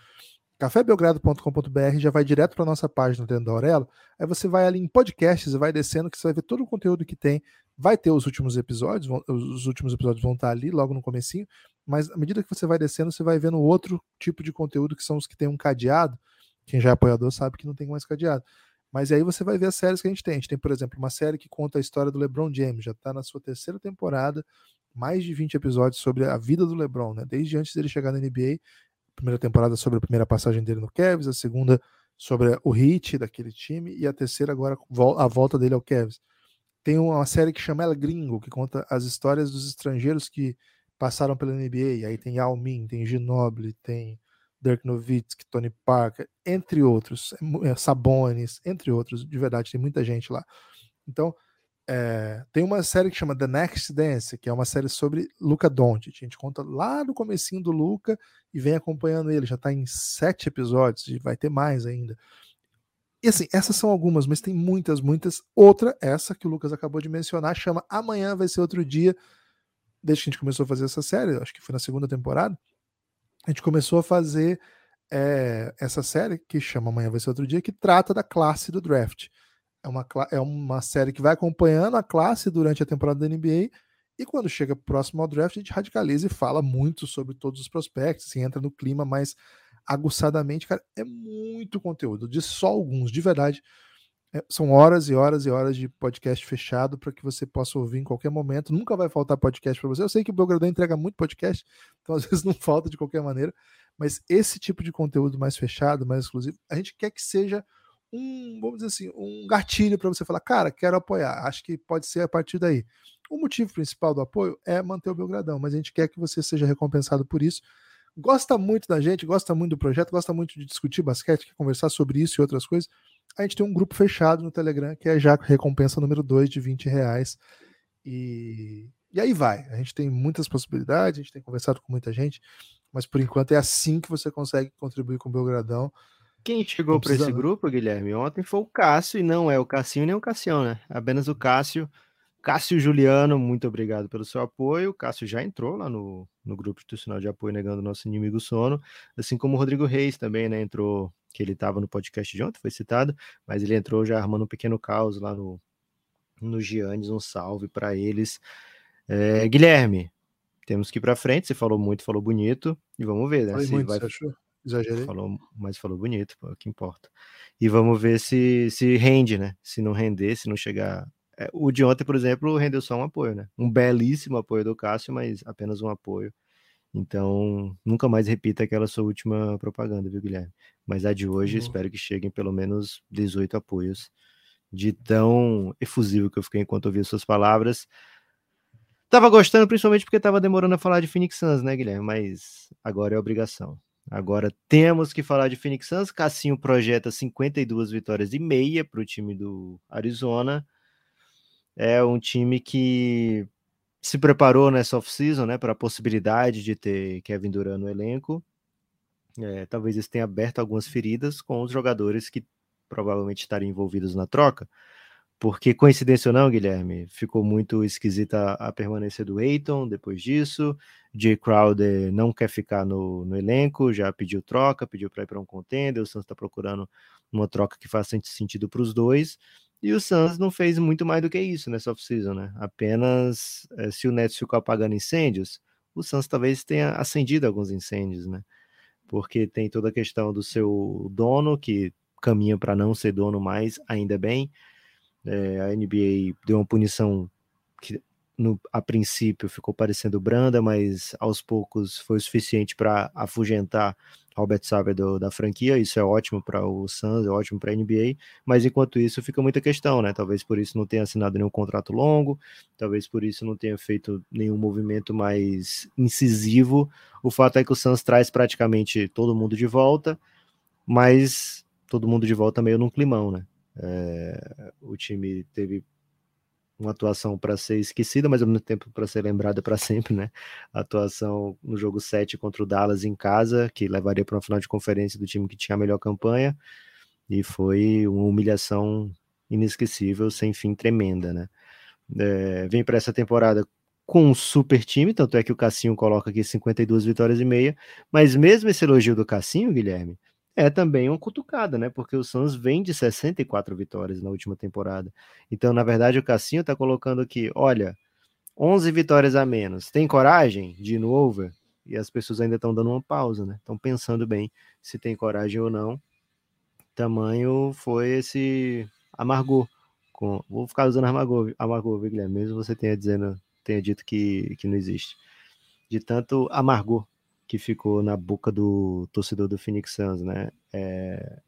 [0.58, 3.88] cafébelgrado.com.br já vai direto para nossa página dentro da Aurelo.
[4.18, 6.68] Aí você vai ali em podcasts e vai descendo, que você vai ver todo o
[6.68, 7.44] conteúdo que tem.
[7.78, 11.46] Vai ter os últimos episódios, os últimos episódios vão estar ali logo no comecinho,
[11.86, 15.04] mas à medida que você vai descendo, você vai vendo outro tipo de conteúdo que
[15.04, 16.18] são os que tem um cadeado.
[16.66, 18.44] Quem já é apoiador sabe que não tem mais cadeado.
[18.92, 20.34] Mas aí você vai ver as séries que a gente tem.
[20.34, 22.92] A gente tem, por exemplo, uma série que conta a história do LeBron James, já
[22.92, 24.44] está na sua terceira temporada,
[24.94, 27.26] mais de 20 episódios sobre a vida do LeBron, né?
[27.28, 28.58] Desde antes dele chegar na NBA,
[29.16, 31.82] primeira temporada sobre a primeira passagem dele no Cavs, a segunda
[32.18, 34.78] sobre o hit daquele time e a terceira agora
[35.18, 36.22] a volta dele ao Cavs.
[36.84, 40.56] Tem uma série que chama El Gringo, que conta as histórias dos estrangeiros que
[40.98, 42.08] passaram pela NBA.
[42.08, 44.20] Aí tem Yao Ming, tem Ginobili, tem
[44.62, 50.32] Dirk Nowitzki, Tony Parker, entre outros, é, Sabonis, entre outros, de verdade, tem muita gente
[50.32, 50.44] lá.
[51.08, 51.36] Então,
[51.88, 55.70] é, tem uma série que chama The Next Dance, que é uma série sobre Luca
[55.70, 56.16] Doncic.
[56.16, 58.18] A gente conta lá no comecinho do Luca
[58.52, 59.46] e vem acompanhando ele.
[59.46, 62.18] Já está em sete episódios e vai ter mais ainda.
[63.22, 65.42] E assim, essas são algumas, mas tem muitas, muitas.
[65.56, 69.16] Outra, essa que o Lucas acabou de mencionar, chama Amanhã Vai Ser Outro Dia.
[70.06, 72.58] Desde que a gente começou a fazer essa série, acho que foi na segunda temporada,
[73.46, 74.60] a gente começou a fazer
[75.12, 78.80] é, essa série que chama Amanhã Vai Ser Outro Dia, que trata da classe do
[78.80, 79.28] draft.
[79.84, 83.70] É uma, é uma série que vai acompanhando a classe durante a temporada da NBA
[84.18, 87.68] e quando chega próximo ao draft, a gente radicaliza e fala muito sobre todos os
[87.68, 89.36] prospectos, assim, entra no clima mais
[89.86, 90.68] aguçadamente.
[90.68, 93.62] Cara, é muito conteúdo, de só alguns, de verdade.
[94.36, 98.00] É, são horas e horas e horas de podcast fechado para que você possa ouvir
[98.00, 98.74] em qualquer momento.
[98.74, 100.04] Nunca vai faltar podcast para você.
[100.04, 101.64] Eu sei que o Belgradão entrega muito podcast,
[102.04, 103.54] então às vezes não falta de qualquer maneira,
[103.98, 107.64] mas esse tipo de conteúdo mais fechado, mais exclusivo, a gente quer que seja
[108.12, 111.48] um, vamos dizer assim, um gatilho para você falar, cara, quero apoiar.
[111.48, 112.86] Acho que pode ser a partir daí.
[113.30, 116.44] O motivo principal do apoio é manter o Belgradão, mas a gente quer que você
[116.44, 117.62] seja recompensado por isso.
[118.18, 121.90] Gosta muito da gente, gosta muito do projeto, gosta muito de discutir basquete, quer conversar
[121.90, 122.90] sobre isso e outras coisas.
[123.38, 126.60] A gente tem um grupo fechado no Telegram, que é já recompensa número 2 de
[126.60, 127.38] 20 reais.
[128.06, 129.68] E, e aí vai.
[129.70, 132.42] A gente tem muitas possibilidades, a gente tem conversado com muita gente,
[132.94, 135.92] mas por enquanto é assim que você consegue contribuir com o Belgradão.
[136.44, 140.06] Quem chegou para esse grupo, Guilherme, ontem foi o Cássio, e não é o Cassinho
[140.06, 140.80] nem o Cassião, né?
[140.88, 141.90] Apenas o Cássio.
[142.46, 144.92] Cássio Juliano, muito obrigado pelo seu apoio.
[144.92, 148.80] O Cássio já entrou lá no, no grupo institucional de apoio negando nosso inimigo sono,
[149.18, 150.62] assim como o Rodrigo Reis também, né?
[150.62, 153.14] Entrou, que ele estava no podcast de ontem, foi citado,
[153.46, 155.60] mas ele entrou já armando um pequeno caos lá no,
[156.42, 157.10] no Giannis.
[157.10, 158.40] Um salve para eles.
[159.06, 160.10] É, Guilherme,
[160.66, 161.48] temos que ir para frente.
[161.48, 163.52] Você falou muito, falou bonito, e vamos ver, né?
[163.52, 164.00] Falei muito, vai...
[164.00, 164.34] você achou?
[164.66, 165.06] Exagerei.
[165.06, 167.10] Falou, mas falou bonito, pô, o que importa.
[167.60, 169.56] E vamos ver se, se rende, né?
[169.62, 171.06] Se não render, se não chegar.
[171.38, 173.50] É, o de ontem, por exemplo, rendeu só um apoio, né?
[173.58, 176.34] Um belíssimo apoio do Cássio, mas apenas um apoio.
[176.98, 180.54] Então, nunca mais repita aquela sua última propaganda, viu, Guilherme?
[180.88, 181.64] Mas a de hoje, uhum.
[181.64, 184.10] espero que cheguem pelo menos 18 apoios.
[184.72, 187.86] De tão efusivo que eu fiquei enquanto ouvi suas palavras.
[189.10, 192.06] Tava gostando, principalmente porque tava demorando a falar de Phoenix Suns, né, Guilherme?
[192.06, 193.78] Mas agora é obrigação.
[194.10, 196.12] Agora temos que falar de Phoenix Suns.
[196.12, 200.66] Cassinho projeta 52 vitórias e meia para o time do Arizona.
[201.76, 203.48] É um time que
[204.06, 208.44] se preparou nessa off-season né, para a possibilidade de ter Kevin Durant no elenco.
[209.40, 212.46] É, talvez isso tenha aberto algumas feridas com os jogadores que
[212.88, 214.70] provavelmente estariam envolvidos na troca.
[215.40, 220.78] Porque, coincidência ou não, Guilherme, ficou muito esquisita a permanência do Eiton depois disso.
[221.12, 225.40] Jay Crowder não quer ficar no, no elenco, já pediu troca, pediu para ir para
[225.40, 226.04] um contender.
[226.04, 226.88] O Suns está procurando
[227.32, 229.40] uma troca que faça sentido para os dois.
[229.86, 232.52] E o Suns não fez muito mais do que isso nessa off-season, né?
[232.56, 235.62] Apenas é, se o Nets ficou apagando incêndios,
[235.94, 238.44] o Suns talvez tenha acendido alguns incêndios, né?
[239.08, 243.80] Porque tem toda a questão do seu dono, que caminha para não ser dono mais,
[243.88, 244.50] ainda bem
[245.24, 247.30] é, a NBA deu uma punição
[247.80, 248.02] que
[248.38, 253.96] no, a princípio ficou parecendo branda, mas aos poucos foi suficiente para afugentar
[254.36, 255.78] Robert Saber da franquia.
[255.78, 258.18] Isso é ótimo para o Suns, é ótimo para a NBA.
[258.46, 260.14] Mas enquanto isso, fica muita questão, né?
[260.14, 262.40] Talvez por isso não tenha assinado nenhum contrato longo,
[262.78, 266.90] talvez por isso não tenha feito nenhum movimento mais incisivo.
[267.24, 270.20] O fato é que o Suns traz praticamente todo mundo de volta,
[270.86, 273.46] mas todo mundo de volta meio num climão, né?
[273.78, 275.84] É, o time teve
[276.80, 280.32] uma atuação para ser esquecida, mas ao mesmo tempo para ser lembrada para sempre, né?
[280.74, 284.60] A atuação no jogo 7 contra o Dallas em casa, que levaria para uma final
[284.60, 286.58] de conferência do time que tinha a melhor campanha,
[287.30, 289.12] e foi uma humilhação
[289.50, 291.50] inesquecível, sem fim, tremenda, né?
[292.20, 293.68] É, vem para essa temporada
[294.06, 297.76] com um super time, tanto é que o Cassinho coloca aqui 52 vitórias e meia,
[298.12, 300.18] mas mesmo esse elogio do Cassinho, Guilherme,
[300.56, 301.90] é também uma cutucada, né?
[301.90, 305.14] Porque o Suns vem de 64 vitórias na última temporada.
[305.52, 307.96] Então, na verdade, o Cassinho tá colocando aqui, olha,
[308.58, 309.92] 11 vitórias a menos.
[309.92, 311.52] Tem coragem de ir no over?
[311.86, 313.56] E as pessoas ainda estão dando uma pausa, né?
[313.60, 314.52] Estão pensando bem
[314.82, 316.02] se tem coragem ou não.
[316.96, 319.68] Tamanho foi esse amargor.
[320.14, 320.42] Com...
[320.50, 322.34] Vou ficar usando amargor, amargor, Guilherme?
[322.34, 325.18] Mesmo você tenha, dizendo, tenha dito que, que não existe.
[325.90, 327.06] De tanto amargor
[327.48, 330.50] que ficou na boca do torcedor do Phoenix Suns, né?
[330.74, 331.40] É...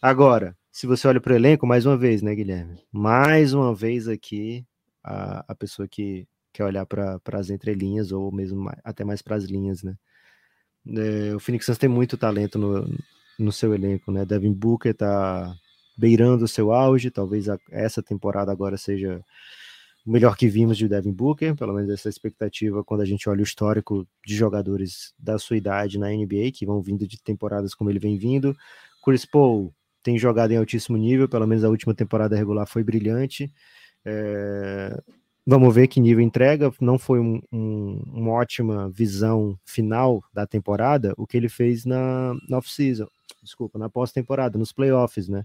[0.00, 2.82] Agora, se você olha para o elenco, mais uma vez, né, Guilherme?
[2.90, 4.66] Mais uma vez aqui,
[5.04, 9.44] a, a pessoa que quer olhar para as entrelinhas, ou mesmo até mais para as
[9.44, 9.96] linhas, né?
[10.86, 12.88] É, o Phoenix Suns tem muito talento no,
[13.38, 14.24] no seu elenco, né?
[14.24, 15.54] Devin Booker tá
[15.96, 19.24] beirando o seu auge, talvez a, essa temporada agora seja
[20.04, 23.40] o melhor que vimos de Devin Booker, pelo menos essa expectativa quando a gente olha
[23.40, 27.88] o histórico de jogadores da sua idade na NBA, que vão vindo de temporadas como
[27.88, 28.56] ele vem vindo.
[29.04, 29.72] Chris Paul
[30.02, 33.52] tem jogado em altíssimo nível, pelo menos a última temporada regular foi brilhante.
[34.04, 35.00] É...
[35.46, 36.72] Vamos ver que nível entrega.
[36.80, 42.34] Não foi um, um, uma ótima visão final da temporada, o que ele fez na,
[42.48, 43.06] na off-season,
[43.42, 45.44] desculpa, na pós-temporada, nos playoffs, né?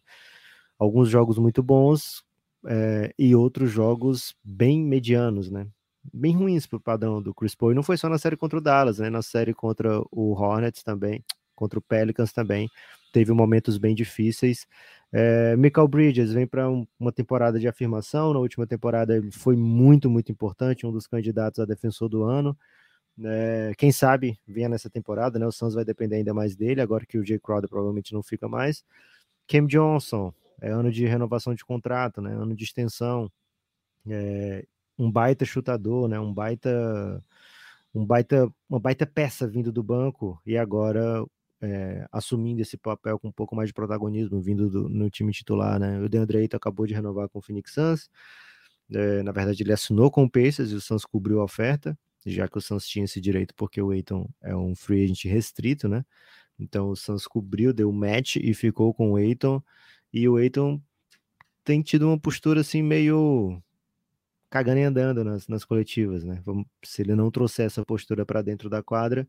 [0.78, 2.24] Alguns jogos muito bons,
[2.66, 5.68] é, e outros jogos bem medianos, né?
[6.14, 7.72] Bem ruins para o padrão do Chris Paul.
[7.72, 9.10] E não foi só na série contra o Dallas, né?
[9.10, 11.24] Na série contra o Hornets também,
[11.56, 12.70] contra o Pelicans também,
[13.12, 14.66] teve momentos bem difíceis.
[15.12, 18.34] É, Michael Bridges vem para um, uma temporada de afirmação.
[18.34, 22.58] Na última temporada ele foi muito, muito importante, um dos candidatos a defensor do ano.
[23.24, 25.48] É, quem sabe venha nessa temporada, né?
[25.48, 28.48] O Suns vai depender ainda mais dele, agora que o Jay Crowder provavelmente não fica
[28.48, 28.84] mais.
[29.48, 32.32] Cam Johnson, é ano de renovação de contrato, né?
[32.34, 33.32] Ano de extensão.
[34.08, 34.66] É,
[34.98, 36.20] um baita chutador, né?
[36.20, 37.24] Um baita,
[37.94, 41.24] um baita, uma baita peça vindo do banco e agora
[41.62, 45.80] é, assumindo esse papel com um pouco mais de protagonismo vindo do, no time titular,
[45.80, 46.00] né?
[46.00, 48.10] O DeAndre Ayton acabou de renovar com o Phoenix Suns.
[48.92, 52.48] É, na verdade, ele assinou com o Pacers e o Suns cobriu a oferta, já
[52.48, 56.06] que o Suns tinha esse direito porque o Ayton é um free agent restrito, né?
[56.60, 59.62] Então o Suns cobriu, deu match e ficou com o Ayton.
[60.18, 60.82] E o Eiton
[61.64, 63.62] tem tido uma postura assim meio
[64.50, 66.42] cagando e andando nas, nas coletivas, né?
[66.84, 69.28] Se ele não trouxer essa postura para dentro da quadra,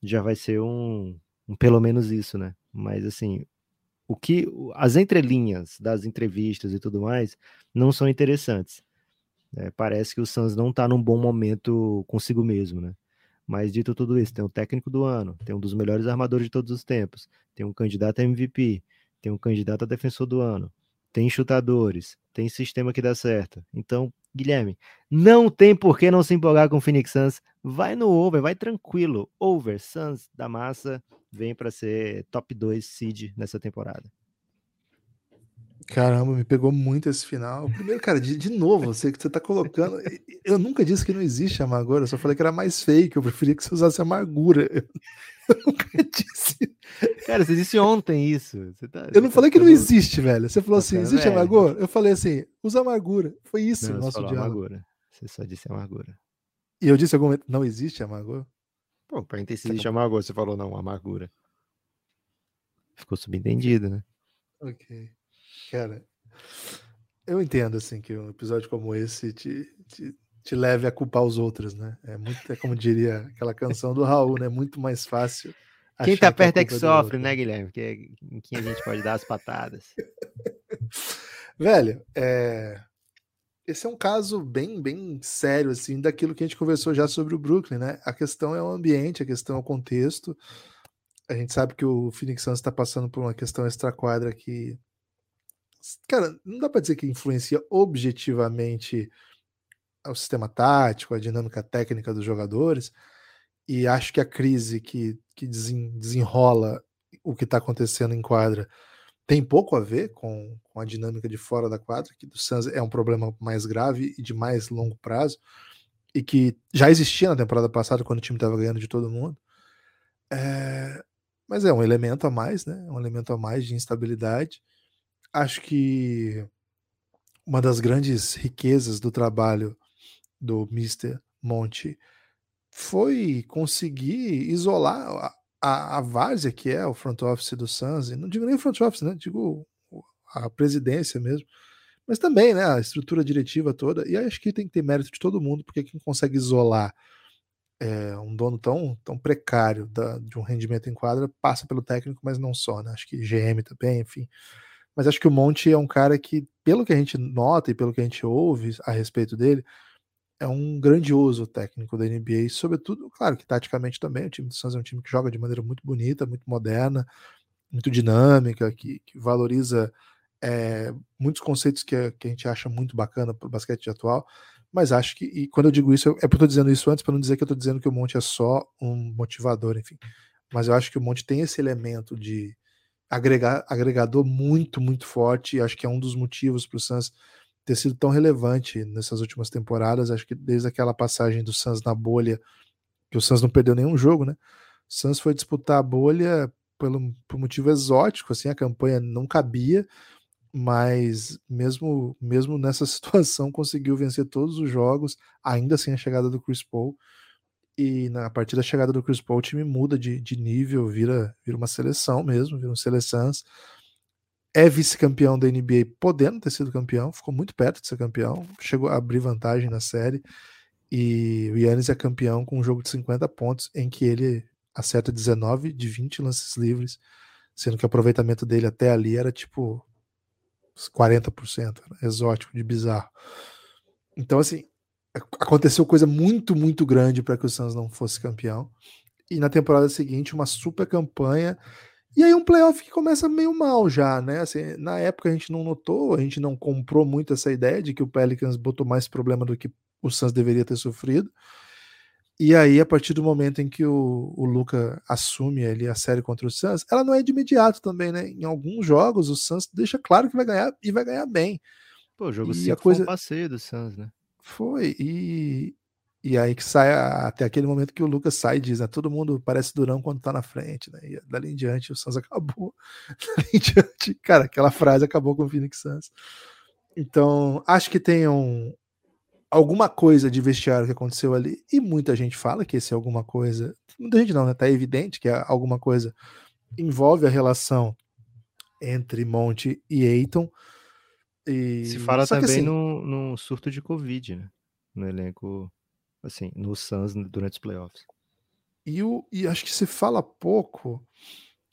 [0.00, 1.18] já vai ser um,
[1.48, 2.54] um, pelo menos isso, né?
[2.72, 3.44] Mas assim,
[4.06, 7.36] o que as entrelinhas das entrevistas e tudo mais
[7.74, 8.84] não são interessantes.
[9.56, 12.94] É, parece que o Suns não está num bom momento consigo mesmo, né?
[13.44, 16.50] Mas dito tudo isso, tem o técnico do ano, tem um dos melhores armadores de
[16.50, 18.84] todos os tempos, tem um candidato a MVP,
[19.20, 20.72] tem um candidato a defensor do ano,
[21.12, 23.64] tem chutadores, tem sistema que dá certo.
[23.72, 24.78] Então, Guilherme,
[25.10, 27.42] não tem por que não se empolgar com o Phoenix Suns.
[27.62, 29.28] Vai no over, vai tranquilo.
[29.38, 31.02] Over, Suns da massa,
[31.32, 34.04] vem para ser top 2 seed nessa temporada.
[35.88, 37.68] Caramba, me pegou muito esse final.
[37.70, 39.98] Primeiro, cara, de, de novo, você que você tá colocando.
[40.44, 43.16] Eu nunca disse que não existe amargura, eu só falei que era mais fake.
[43.16, 44.68] Eu preferia que você usasse amargura.
[45.48, 46.67] Eu nunca disse.
[47.26, 48.74] Cara, você disse ontem isso.
[48.90, 50.48] Tá, eu não tá falei que não existe, velho.
[50.48, 51.78] Você falou assim: existe amargura?
[51.78, 53.34] Eu falei assim: usa amargura.
[53.44, 54.38] Foi isso não, o nosso diálogo.
[54.38, 54.86] Amargura.
[55.10, 56.18] Você só disse amargura.
[56.80, 58.46] E eu disse algum momento: não existe amargura?
[59.08, 61.30] Pô, entender se existe amargura, você falou não, amargura.
[62.94, 64.02] Ficou subentendido, né?
[64.60, 65.10] Ok.
[65.70, 66.04] Cara,
[67.26, 71.38] eu entendo assim que um episódio como esse te, te, te leve a culpar os
[71.38, 71.96] outros, né?
[72.02, 74.48] É muito, é como diria aquela canção do Raul, né?
[74.48, 75.54] Muito mais fácil.
[76.04, 77.72] Quem tá perto que é que sofre, né, Guilherme?
[77.72, 79.94] Que, é em quem a gente pode dar as patadas.
[81.58, 82.80] Velho, é...
[83.66, 87.34] esse é um caso bem, bem sério, assim, daquilo que a gente conversou já sobre
[87.34, 88.00] o Brooklyn, né?
[88.04, 90.36] A questão é o ambiente, a questão é o contexto.
[91.28, 94.78] A gente sabe que o Phoenix Suns está passando por uma questão extra-quadra que
[96.08, 99.10] cara, não dá para dizer que influencia objetivamente
[100.06, 102.92] o sistema tático, a dinâmica técnica dos jogadores,
[103.68, 106.82] e acho que a crise que, que desenrola
[107.22, 108.68] o que está acontecendo em quadra
[109.26, 112.66] tem pouco a ver com, com a dinâmica de fora da quadra, que do Suns
[112.66, 115.38] é um problema mais grave e de mais longo prazo,
[116.14, 119.36] e que já existia na temporada passada, quando o time estava ganhando de todo mundo.
[120.32, 121.04] É,
[121.46, 122.74] mas é um elemento a mais, né?
[122.90, 124.62] Um elemento a mais de instabilidade
[125.32, 126.46] acho que
[127.46, 129.76] uma das grandes riquezas do trabalho
[130.40, 131.18] do Mr.
[131.42, 131.98] Monte
[132.78, 138.28] foi conseguir isolar a, a, a várzea que é o front office do Suns, não
[138.28, 139.16] digo nem front office, né?
[139.18, 139.66] digo
[140.32, 141.44] a presidência mesmo,
[142.06, 145.18] mas também né, a estrutura diretiva toda, e acho que tem que ter mérito de
[145.18, 146.94] todo mundo, porque quem consegue isolar
[147.80, 152.20] é, um dono tão, tão precário da, de um rendimento em quadra passa pelo técnico,
[152.22, 152.92] mas não só, né?
[152.92, 154.28] acho que GM também, enfim
[154.94, 157.74] mas acho que o Monte é um cara que, pelo que a gente nota e
[157.74, 159.64] pelo que a gente ouve a respeito dele,
[160.40, 164.74] é um grandioso técnico da NBA, sobretudo, claro que taticamente também, o time do Suns
[164.74, 167.06] é um time que joga de maneira muito bonita, muito moderna,
[167.70, 169.92] muito dinâmica, que, que valoriza
[170.42, 174.26] é, muitos conceitos que, que, a gente acha muito bacana para o basquete atual,
[174.72, 177.02] mas acho que, e quando eu digo isso, é porque eu estou dizendo isso antes
[177.02, 179.98] para não dizer que eu estou dizendo que o Monte é só um motivador, enfim,
[180.52, 182.56] mas eu acho que o Monte tem esse elemento de
[183.10, 185.56] agregar, agregador muito, muito forte.
[185.56, 187.12] E acho que é um dos motivos para o Suns
[187.68, 190.10] ter sido tão relevante nessas últimas temporadas.
[190.10, 192.40] Acho que desde aquela passagem do Suns na bolha,
[193.10, 194.34] que o Suns não perdeu nenhum jogo, né?
[194.88, 199.86] Suns foi disputar a bolha pelo, por motivo exótico, assim, a campanha não cabia,
[200.50, 206.40] mas mesmo, mesmo nessa situação conseguiu vencer todos os jogos, ainda sem a chegada do
[206.40, 206.96] Chris Paul.
[207.76, 210.88] E na, a partir da chegada do Chris Paul, o time muda de, de nível,
[210.88, 213.44] vira, vira uma seleção mesmo, vira um seleções.
[214.54, 218.88] É vice-campeão da NBA, podendo ter sido campeão, ficou muito perto de ser campeão, chegou
[218.88, 220.22] a abrir vantagem na série.
[220.90, 224.44] E o Yannis é campeão com um jogo de 50 pontos, em que ele
[224.74, 226.98] acerta 19 de 20 lances livres,
[227.54, 229.84] sendo que o aproveitamento dele até ali era tipo
[230.96, 233.08] 40%, exótico, de bizarro.
[234.16, 234.64] Então, assim,
[235.40, 238.70] aconteceu coisa muito, muito grande para que o Suns não fosse campeão.
[239.30, 241.58] E na temporada seguinte, uma super campanha.
[242.18, 244.40] E aí um playoff que começa meio mal já, né?
[244.40, 247.94] Assim, na época a gente não notou, a gente não comprou muito essa ideia de
[247.94, 249.70] que o Pelicans botou mais problema do que
[250.02, 251.30] o Suns deveria ter sofrido.
[252.36, 256.20] E aí, a partir do momento em que o, o Luca assume ali a série
[256.20, 258.28] contra o Suns, ela não é de imediato também, né?
[258.28, 261.60] Em alguns jogos, o Suns deixa claro que vai ganhar e vai ganhar bem.
[262.16, 262.96] Pô, o jogo 5 coisa...
[262.96, 264.08] foi um passeio do Suns, né?
[264.42, 265.72] Foi, e,
[266.28, 268.86] e aí que sai até aquele momento que o Lucas sai e diz, né?
[268.86, 271.00] Todo mundo parece durão quando tá na frente, né?
[271.02, 272.74] E dali em diante o Suns acabou.
[273.08, 276.12] dali em diante, cara, aquela frase acabou com o Phoenix Suns.
[276.94, 278.74] Então, acho que tem um,
[279.50, 283.24] alguma coisa de vestiário que aconteceu ali, e muita gente fala que esse é alguma
[283.24, 284.52] coisa, muita gente não, né?
[284.52, 286.14] Tá evidente que é alguma coisa
[286.76, 287.96] envolve a relação
[288.82, 290.50] entre Monte e Eiton.
[291.46, 291.86] E...
[291.86, 294.50] Se fala Só também assim, no, no surto de Covid, né?
[294.94, 295.72] No elenco,
[296.22, 298.04] assim, no Suns durante os playoffs.
[298.84, 301.06] E, o, e acho que se fala pouco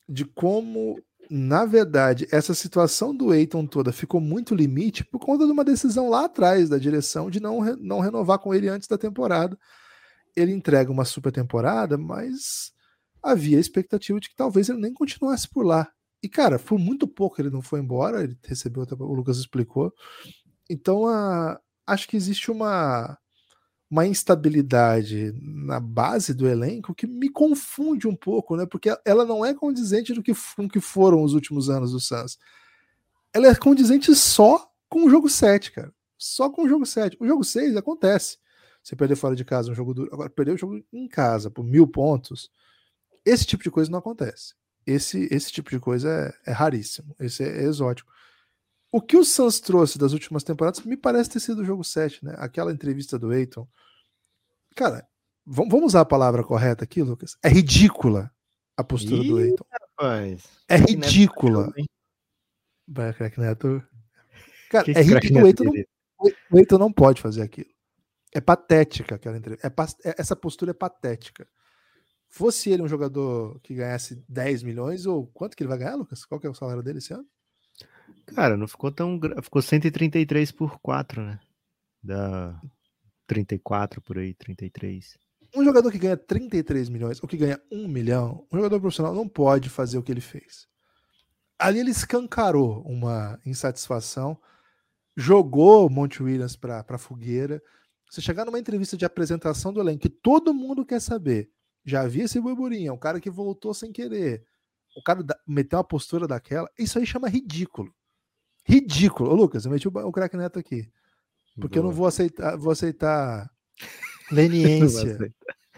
[0.08, 5.52] de como na verdade, essa situação do Eiton toda ficou muito limite por conta de
[5.52, 9.58] uma decisão lá atrás da direção de não, não renovar com ele antes da temporada.
[10.36, 12.74] Ele entrega uma super temporada, mas
[13.24, 15.90] havia a expectativa de que talvez ele nem continuasse por lá.
[16.22, 19.94] E, cara, foi muito pouco ele não foi embora, ele recebeu, o Lucas explicou.
[20.70, 23.18] Então, a, acho que existe uma
[23.90, 28.66] uma instabilidade na base do elenco que me confunde um pouco, né?
[28.66, 32.38] Porque ela não é condizente do que, com que foram os últimos anos do Suns.
[33.34, 35.94] Ela é condizente só com o jogo 7, cara.
[36.18, 37.18] Só com o jogo 7.
[37.20, 38.38] O jogo 6 acontece.
[38.82, 40.14] Você perder fora de casa um jogo duro.
[40.14, 42.52] Agora, perder o jogo em casa por mil pontos,
[43.26, 44.54] esse tipo de coisa não acontece.
[44.86, 46.10] Esse, esse tipo de coisa
[46.46, 47.16] é, é raríssimo.
[47.20, 48.12] Esse é, é exótico.
[48.96, 52.24] O que o Suns trouxe das últimas temporadas me parece ter sido o jogo 7,
[52.24, 52.34] né?
[52.38, 53.68] Aquela entrevista do Eiton.
[54.74, 55.06] Cara,
[55.46, 57.36] vamos usar a palavra correta aqui, Lucas?
[57.44, 58.32] É ridícula
[58.78, 59.66] a postura Ih, do Eiton.
[60.70, 61.74] É ridícula.
[62.88, 63.84] Vai, crack Neto.
[64.72, 65.42] Cara, que é ridículo.
[65.42, 67.70] O Eiton, não, o Eiton não pode fazer aquilo.
[68.34, 69.68] É patética aquela entrevista.
[69.68, 71.46] É, é, essa postura é patética.
[72.30, 76.24] Fosse ele um jogador que ganhasse 10 milhões, ou quanto que ele vai ganhar, Lucas?
[76.24, 77.28] Qual que é o salário dele esse ano?
[78.28, 79.20] Cara, não ficou tão.
[79.42, 81.40] Ficou 133 por 4, né?
[82.04, 82.60] Da
[83.28, 85.18] 34 por aí, 33.
[85.56, 89.28] Um jogador que ganha 33 milhões ou que ganha 1 milhão, um jogador profissional não
[89.28, 90.68] pode fazer o que ele fez.
[91.58, 94.38] Ali ele escancarou uma insatisfação,
[95.16, 97.62] jogou Monte Williams para a fogueira.
[98.10, 101.50] Você chegar numa entrevista de apresentação do elenco que todo mundo quer saber,
[101.86, 104.46] já havia esse burburinho, é um cara que voltou sem querer.
[104.96, 107.94] O cara meteu uma postura daquela, isso aí chama ridículo.
[108.66, 109.30] Ridículo.
[109.30, 110.90] Ô, Lucas, eu meti o, o craque neto aqui.
[111.60, 111.86] Porque Boa.
[111.86, 113.50] eu não vou aceitar, vou aceitar
[114.32, 115.18] leniência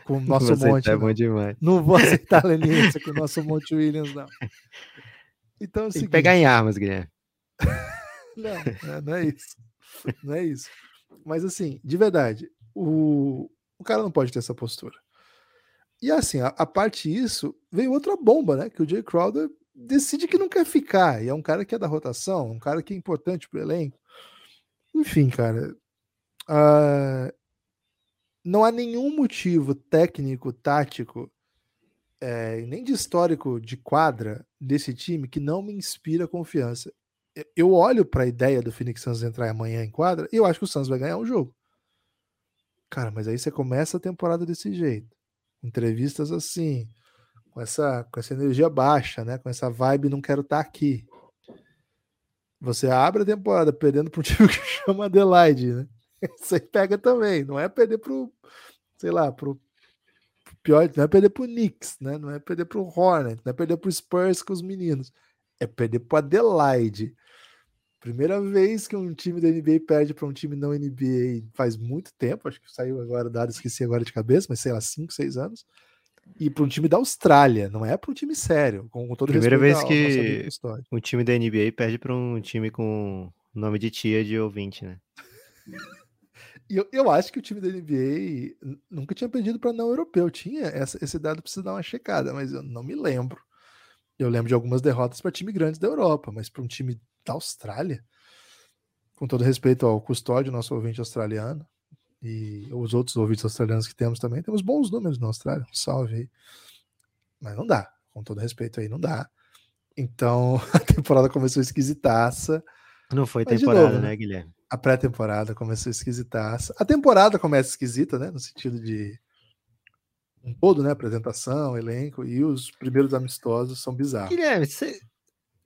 [0.05, 0.89] com o nosso monte.
[0.89, 1.57] É bom demais.
[1.61, 4.25] Não vou aceitar leniência com o nosso Monte Williams, não.
[5.59, 7.09] Então, é o seguinte, pegar em armas, Guilherme.
[8.37, 9.55] não, é, não é isso.
[10.23, 10.69] Não é isso.
[11.25, 14.97] Mas assim, de verdade, o, o cara não pode ter essa postura.
[16.01, 18.69] E assim, a, a parte disso, veio outra bomba, né?
[18.69, 21.23] Que o Jay Crowder decide que não quer ficar.
[21.23, 23.99] E é um cara que é da rotação, um cara que é importante pro elenco.
[24.95, 25.75] Enfim, cara.
[26.49, 27.31] Uh,
[28.43, 31.31] não há nenhum motivo técnico, tático,
[32.21, 36.91] é, nem de histórico de quadra desse time que não me inspira confiança.
[37.55, 40.59] Eu olho para a ideia do Phoenix Suns entrar amanhã em quadra e eu acho
[40.59, 41.53] que o Suns vai ganhar o jogo.
[42.89, 45.16] Cara, mas aí você começa a temporada desse jeito.
[45.67, 46.87] Entrevistas assim,
[47.51, 49.37] com essa, com essa energia baixa, né?
[49.37, 51.05] Com essa vibe, não quero estar tá aqui.
[52.59, 55.87] Você abre a temporada perdendo para um time que chama Adelaide, né?
[56.39, 58.31] Você pega também, não é perder pro,
[58.97, 59.59] sei lá, pro
[60.63, 62.17] pior, não é perder pro Knicks, né?
[62.17, 65.13] Não é perder pro Hornet, não é perder pro Spurs com os meninos,
[65.59, 67.15] é perder pro Adelaide.
[68.07, 72.13] Primeira vez que um time da NBA perde para um time não NBA faz muito
[72.17, 75.35] tempo, acho que saiu agora dado, esqueci agora de cabeça, mas sei lá, 5, 6
[75.35, 75.65] anos.
[76.39, 78.87] E para um time da Austrália, não é para um time sério.
[78.89, 80.47] Com, todo Primeira vez que
[80.89, 84.97] um time da NBA perde para um time com nome de tia de ouvinte, né?
[86.69, 88.55] eu, eu acho que o time da NBA
[88.89, 90.29] nunca tinha perdido para não europeu.
[90.29, 93.41] Tinha essa, esse dado precisa dar uma checada, mas eu não me lembro.
[94.17, 96.97] Eu lembro de algumas derrotas para time grandes da Europa, mas para um time
[97.27, 98.03] da Austrália,
[99.15, 101.65] com todo respeito ao custódio, nosso ouvinte australiano,
[102.21, 106.15] e os outros ouvintes australianos que temos também, temos bons números na Austrália, um salve
[106.15, 106.29] aí.
[107.39, 109.29] Mas não dá, com todo respeito aí, não dá.
[109.95, 112.63] Então a temporada começou esquisitaça.
[113.11, 114.53] Não foi temporada, novo, né, Guilherme?
[114.69, 116.75] A pré-temporada começou esquisitaça.
[116.77, 118.29] A temporada começa esquisita, né?
[118.29, 119.17] No sentido de
[120.43, 120.91] um todo, né?
[120.91, 124.29] Apresentação, elenco, e os primeiros amistosos são bizarros.
[124.29, 124.99] Guilherme, você...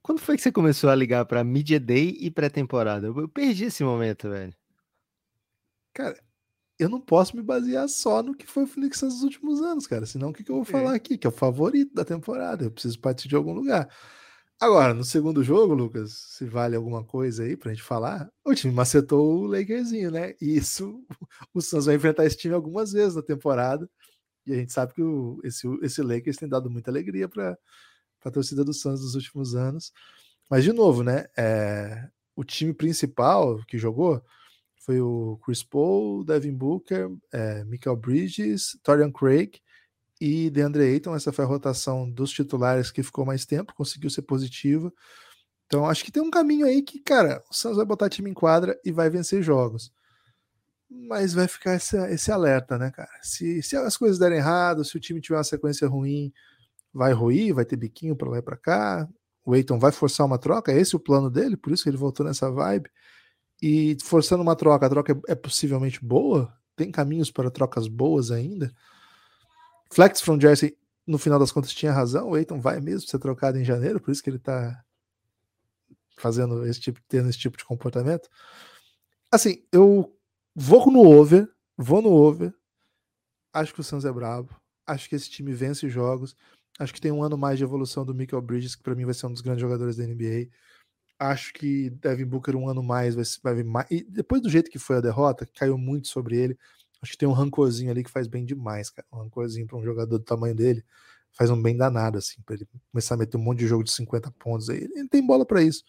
[0.02, 3.08] quando foi que você começou a ligar para Media Day e pré-temporada?
[3.08, 4.54] Eu perdi esse momento, velho.
[5.94, 6.18] Cara,
[6.80, 9.86] eu não posso me basear só no que foi o Phoenix Suns nos últimos anos,
[9.86, 10.06] cara.
[10.06, 11.18] Senão o que, que eu vou falar aqui?
[11.18, 12.64] Que é o favorito da temporada.
[12.64, 13.88] Eu preciso partir de algum lugar.
[14.60, 18.74] Agora, no segundo jogo, Lucas, se vale alguma coisa aí pra gente falar, o time
[18.74, 20.36] macetou o Lakerzinho, né?
[20.42, 21.04] E isso,
[21.54, 23.90] o Suns vai enfrentar esse time algumas vezes na temporada.
[24.46, 27.58] E a gente sabe que o, esse, esse Lakers tem dado muita alegria para
[28.30, 29.92] a torcida do Suns nos últimos anos.
[30.50, 31.28] Mas, de novo, né?
[31.38, 34.24] É, o time principal que jogou
[34.82, 39.62] foi o Chris Paul, Devin Booker, é, Michael Bridges, Torian Craig
[40.20, 44.24] e DeAndre Ayton, essa foi a rotação dos titulares que ficou mais tempo, conseguiu ser
[44.24, 44.92] positiva.
[45.66, 48.34] Então acho que tem um caminho aí que, cara, o Santos vai botar time em
[48.34, 49.92] quadra e vai vencer jogos.
[50.90, 53.10] Mas vai ficar esse, esse alerta, né, cara?
[53.22, 56.34] Se, se as coisas derem errado, se o time tiver uma sequência ruim,
[56.94, 59.08] vai ruir, vai ter biquinho para lá e para cá.
[59.46, 61.98] O Eiton vai forçar uma troca, é esse o plano dele, por isso que ele
[61.98, 62.90] voltou nessa vibe.
[63.62, 68.32] E forçando uma troca, a troca é, é possivelmente boa, tem caminhos para trocas boas
[68.32, 68.74] ainda.
[69.92, 72.30] Flex from Jersey, no final das contas, tinha razão.
[72.30, 74.84] O Eiton vai mesmo ser trocado em janeiro, por isso que ele tá
[76.18, 78.30] fazendo esse tipo, tendo esse tipo de comportamento.
[79.32, 80.16] Assim, eu
[80.56, 82.54] vou no over, vou no over.
[83.54, 84.56] Acho que o Suns é brabo.
[84.86, 86.36] Acho que esse time vence jogos.
[86.82, 89.14] Acho que tem um ano mais de evolução do Michael Bridges, que para mim vai
[89.14, 90.50] ser um dos grandes jogadores da NBA.
[91.20, 93.86] Acho que Devin Booker um ano mais vai, vai vir mais.
[93.92, 96.58] E depois do jeito que foi a derrota, caiu muito sobre ele.
[97.00, 99.08] Acho que tem um rancorzinho ali que faz bem demais, cara.
[99.14, 100.84] Um rancorzinho para um jogador do tamanho dele
[101.32, 103.92] faz um bem danado, assim, para ele começar a meter um monte de jogo de
[103.92, 104.90] 50 pontos aí.
[104.96, 105.84] Ele tem bola para isso.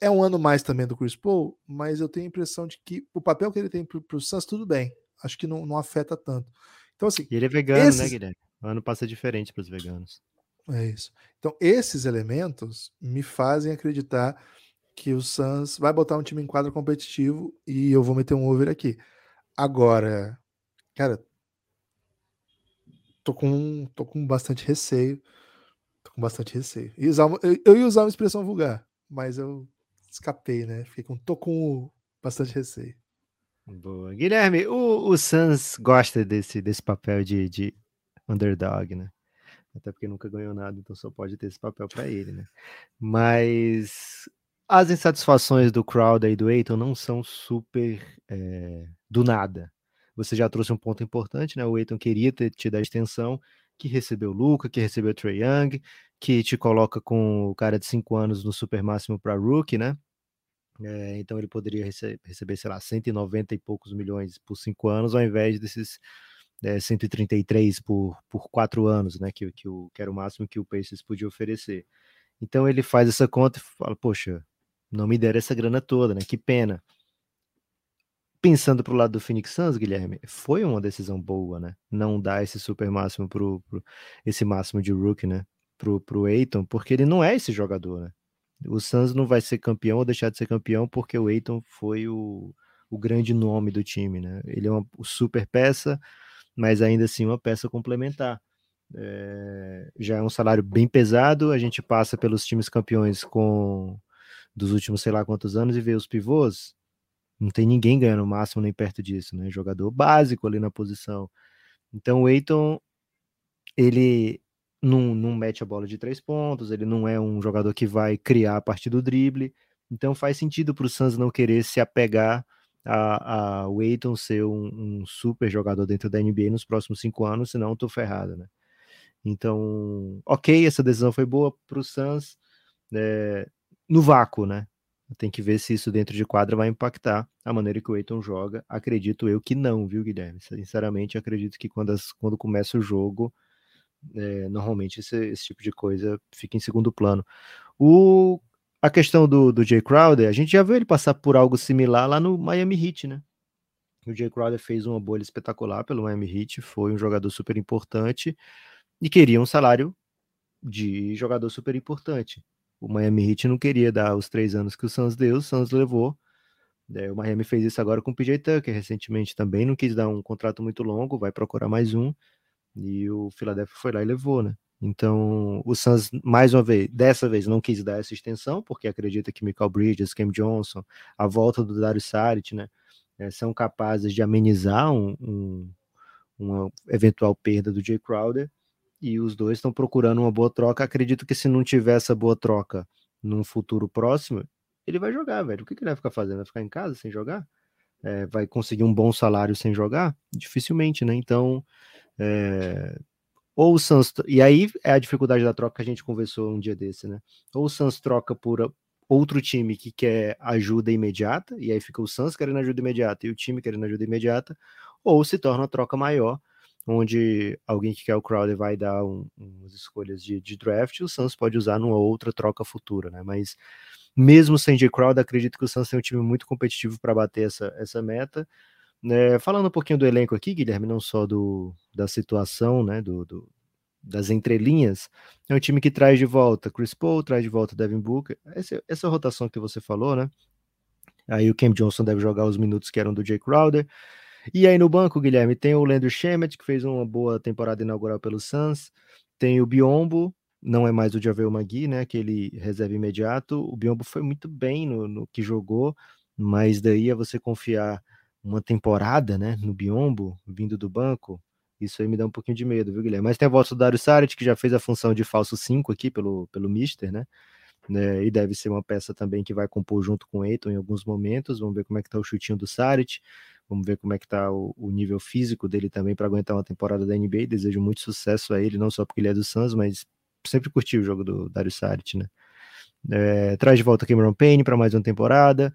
[0.00, 3.04] É um ano mais também do Chris Paul, mas eu tenho a impressão de que
[3.12, 4.92] o papel que ele tem pro, pro Suns, tudo bem.
[5.22, 6.48] Acho que não, não afeta tanto.
[6.94, 7.26] Então, assim.
[7.28, 8.00] E ele é vegano, né, esses...
[8.00, 8.36] né, Guilherme?
[8.62, 10.22] Ano passa diferente para os veganos.
[10.70, 11.12] É isso.
[11.38, 14.40] Então, esses elementos me fazem acreditar
[14.94, 18.46] que o Suns vai botar um time em quadro competitivo e eu vou meter um
[18.46, 18.96] over aqui.
[19.56, 20.38] Agora,
[20.94, 21.22] cara,
[23.24, 25.20] tô com, tô com bastante receio.
[26.04, 26.92] Tô com bastante receio.
[26.96, 29.68] E usar, eu, eu ia usar uma expressão vulgar, mas eu
[30.10, 30.84] escapei, né?
[30.84, 31.90] Fiquei com, tô com
[32.22, 32.94] bastante receio.
[33.66, 34.12] Boa.
[34.14, 37.74] Guilherme, o, o Suns gosta desse, desse papel de, de
[38.32, 39.10] underdog, né?
[39.74, 42.46] Até porque nunca ganhou nada, então só pode ter esse papel para ele, né?
[43.00, 44.28] Mas
[44.68, 49.72] as insatisfações do Crowder e do Aiton não são super é, do nada.
[50.16, 51.64] Você já trouxe um ponto importante, né?
[51.64, 53.40] O Aiton queria ter te dar extensão,
[53.78, 55.80] que recebeu o Luca, que recebeu o Trey Young,
[56.20, 59.96] que te coloca com o cara de 5 anos no super máximo para rookie, né?
[60.80, 65.14] É, então ele poderia rece receber, sei lá, 190 e poucos milhões por 5 anos,
[65.14, 65.98] ao invés desses
[66.62, 69.30] é, 133 por, por 4 anos, né?
[69.32, 71.86] Que, que, o, que era o máximo que o Pacers podia oferecer.
[72.40, 74.44] Então ele faz essa conta e fala, poxa,
[74.90, 76.20] não me deram essa grana toda, né?
[76.26, 76.82] Que pena.
[78.40, 81.76] Pensando pro lado do Phoenix Suns, Guilherme, foi uma decisão boa, né?
[81.90, 83.82] Não dar esse super máximo pro, pro
[84.26, 85.46] esse máximo de rookie, né?
[85.78, 88.12] Pro, pro Aiton, porque ele não é esse jogador, né?
[88.66, 92.08] O Suns não vai ser campeão ou deixar de ser campeão porque o Aiton foi
[92.08, 92.54] o,
[92.90, 94.42] o grande nome do time, né?
[94.46, 95.98] Ele é uma super peça,
[96.56, 98.40] mas ainda assim uma peça complementar.
[98.94, 103.98] É, já é um salário bem pesado, a gente passa pelos times campeões com
[104.54, 106.74] dos últimos sei lá quantos anos e ver os pivôs,
[107.40, 109.50] não tem ninguém ganhando o máximo nem perto disso, né?
[109.50, 111.30] Jogador básico ali na posição.
[111.92, 112.80] Então o Eiton,
[113.76, 114.40] ele
[114.82, 118.18] não, não mete a bola de três pontos, ele não é um jogador que vai
[118.18, 119.54] criar a partir do drible.
[119.90, 122.44] Então faz sentido para o Suns não querer se apegar
[122.84, 127.50] a, a Waiton ser um, um, super jogador dentro da NBA nos próximos cinco anos,
[127.50, 128.46] senão eu tô ferrado, né?
[129.24, 132.36] Então, ok, essa decisão foi boa para o Suns.
[132.94, 133.48] É,
[133.88, 134.66] no vácuo, né?
[135.18, 138.22] Tem que ver se isso dentro de quadra vai impactar a maneira que o Eiton
[138.22, 138.64] joga.
[138.68, 140.40] Acredito eu que não, viu, Guilherme?
[140.40, 143.32] Sinceramente, acredito que quando, as, quando começa o jogo,
[144.14, 147.24] é, normalmente esse, esse, tipo de coisa fica em segundo plano.
[147.78, 148.40] O,
[148.82, 152.08] a questão do, do Jay Crowder, a gente já viu ele passar por algo similar
[152.08, 153.22] lá no Miami Heat, né?
[154.06, 158.36] O Jay Crowder fez uma bolha espetacular pelo Miami Heat, foi um jogador super importante
[159.00, 159.94] e queria um salário
[160.62, 162.44] de jogador super importante.
[162.80, 165.70] O Miami Heat não queria dar os três anos que o Suns deu, o Suns
[165.70, 166.18] levou.
[166.94, 170.08] É, o Miami fez isso agora com o PJ Tucker recentemente também, não quis dar
[170.08, 172.14] um contrato muito longo, vai procurar mais um.
[172.76, 174.56] E o Philadelphia foi lá e levou, né?
[174.82, 179.30] Então, o Suns, mais uma vez, dessa vez não quis dar essa extensão, porque acredita
[179.30, 180.84] que Michael Bridges, Cam Johnson,
[181.16, 182.68] a volta do Darius Saric, né,
[183.18, 185.70] é, são capazes de amenizar um, um,
[186.38, 188.50] uma eventual perda do Jay Crowder,
[189.00, 190.84] e os dois estão procurando uma boa troca.
[190.84, 192.86] Acredito que se não tiver essa boa troca
[193.22, 194.44] num futuro próximo,
[194.86, 195.62] ele vai jogar, velho.
[195.64, 196.36] O que, que ele vai ficar fazendo?
[196.38, 197.46] Vai ficar em casa sem jogar?
[198.02, 200.16] É, vai conseguir um bom salário sem jogar?
[200.32, 201.14] Dificilmente, né?
[201.14, 201.64] Então,
[202.18, 202.98] é,
[203.56, 204.12] ou o Suns.
[204.26, 207.20] E aí é a dificuldade da troca que a gente conversou um dia desse, né?
[207.54, 208.72] Ou o Suns troca por
[209.08, 213.30] outro time que quer ajuda imediata, e aí fica o Suns querendo ajuda imediata e
[213.30, 214.56] o time querendo ajuda imediata,
[215.04, 216.40] ou se torna uma troca maior,
[216.86, 221.04] onde alguém que quer o Crowder vai dar um, umas escolhas de, de draft, e
[221.04, 223.22] o Suns pode usar numa outra troca futura, né?
[223.22, 223.56] Mas
[224.16, 224.90] mesmo sem J.
[224.90, 228.46] Crowder, acredito que o Suns tem um time muito competitivo para bater essa, essa meta.
[229.04, 233.24] É, falando um pouquinho do elenco aqui, Guilherme, não só do, da situação, né, do,
[233.24, 233.48] do,
[234.00, 235.10] das entrelinhas,
[235.48, 238.82] é um time que traz de volta Chris Paul, traz de volta Devin Booker, essa,
[238.86, 240.30] essa rotação que você falou, né,
[241.26, 243.88] aí o Cam Johnson deve jogar os minutos que eram do Jay Crowder,
[244.54, 248.20] e aí no banco, Guilherme, tem o Landry Shemet, que fez uma boa temporada inaugural
[248.20, 248.92] pelo Suns,
[249.36, 250.32] tem o Biombo,
[250.62, 254.86] não é mais o Javel Magui, né, aquele reserva imediato, o Biombo foi muito bem
[254.86, 255.96] no, no que jogou,
[256.36, 258.00] mas daí é você confiar
[258.42, 261.40] uma temporada, né, no Biombo, vindo do banco,
[261.80, 263.24] isso aí me dá um pouquinho de medo, viu, Guilherme?
[263.24, 265.92] Mas tem a volta do Dario Saric, que já fez a função de falso 5
[265.92, 267.24] aqui pelo, pelo Mister, né?
[267.88, 268.24] né?
[268.24, 271.04] E deve ser uma peça também que vai compor junto com o Eiton em alguns
[271.04, 271.58] momentos.
[271.58, 273.20] Vamos ver como é que tá o chutinho do Saric.
[273.68, 276.64] Vamos ver como é que tá o, o nível físico dele também para aguentar uma
[276.64, 277.46] temporada da NBA.
[277.48, 280.06] Desejo muito sucesso a ele, não só porque ele é do Suns, mas
[280.46, 282.26] sempre curti o jogo do Dario Saric, né?
[283.10, 285.72] É, traz de volta Cameron Payne para mais uma temporada.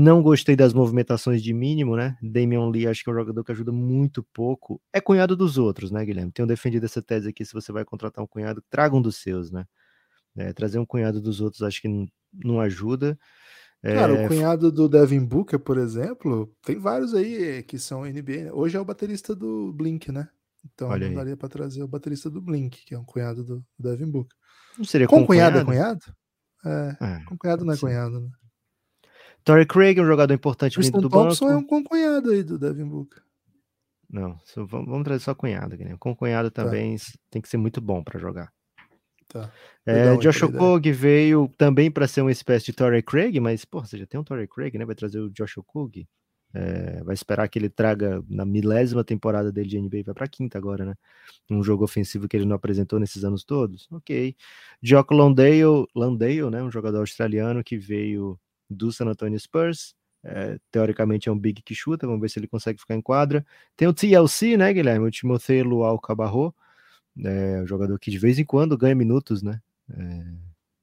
[0.00, 2.16] Não gostei das movimentações de mínimo, né?
[2.22, 4.80] Damian Lee acho que é um jogador que ajuda muito pouco.
[4.92, 6.30] É cunhado dos outros, né, Guilherme?
[6.30, 9.50] Tenho defendido essa tese aqui, se você vai contratar um cunhado, traga um dos seus,
[9.50, 9.66] né?
[10.36, 13.18] É, trazer um cunhado dos outros acho que não, não ajuda.
[13.82, 14.24] Cara, é...
[14.24, 18.44] o cunhado do Devin Booker, por exemplo, tem vários aí que são NBA.
[18.44, 18.52] Né?
[18.52, 20.28] Hoje é o baterista do Blink, né?
[20.64, 23.64] Então Olha não daria para trazer o baterista do Blink, que é um cunhado do
[23.76, 24.36] Devin Booker.
[24.78, 26.16] Não seria com, com cunhado, cunhado é cunhado?
[26.64, 28.30] É, é com cunhado não é cunhado, né?
[29.48, 31.56] Torrey Craig é um jogador importante Tristan vindo do Thompson banco.
[31.56, 33.22] é um concunhado aí do Devin Booker.
[34.10, 35.96] Não, vamos trazer só cunhado, né?
[35.98, 36.64] Concunhado tá.
[36.64, 37.04] também tá.
[37.30, 38.52] tem que ser muito bom para jogar.
[39.26, 39.50] Tá.
[39.86, 43.96] É, Josh Okog veio também para ser uma espécie de Torrey Craig, mas, pô, você
[43.96, 44.84] já tem um Torrey Craig, né?
[44.84, 46.06] Vai trazer o Josh Okog.
[46.52, 50.58] É, vai esperar que ele traga na milésima temporada dele de NBA, vai para quinta
[50.58, 50.94] agora, né?
[51.50, 53.88] Um jogo ofensivo que ele não apresentou nesses anos todos.
[53.90, 54.36] Ok.
[54.82, 56.62] Jock Landale, Landale, né?
[56.62, 58.38] Um jogador australiano que veio
[58.68, 59.94] do San Antonio Spurs.
[60.24, 63.46] É, teoricamente é um big que chuta, vamos ver se ele consegue ficar em quadra.
[63.76, 65.06] Tem o TLC, né, Guilherme?
[65.06, 66.54] O Timothée Luau Cabarro,
[67.24, 69.60] é, um jogador que de vez em quando ganha minutos, né?
[69.90, 70.24] É,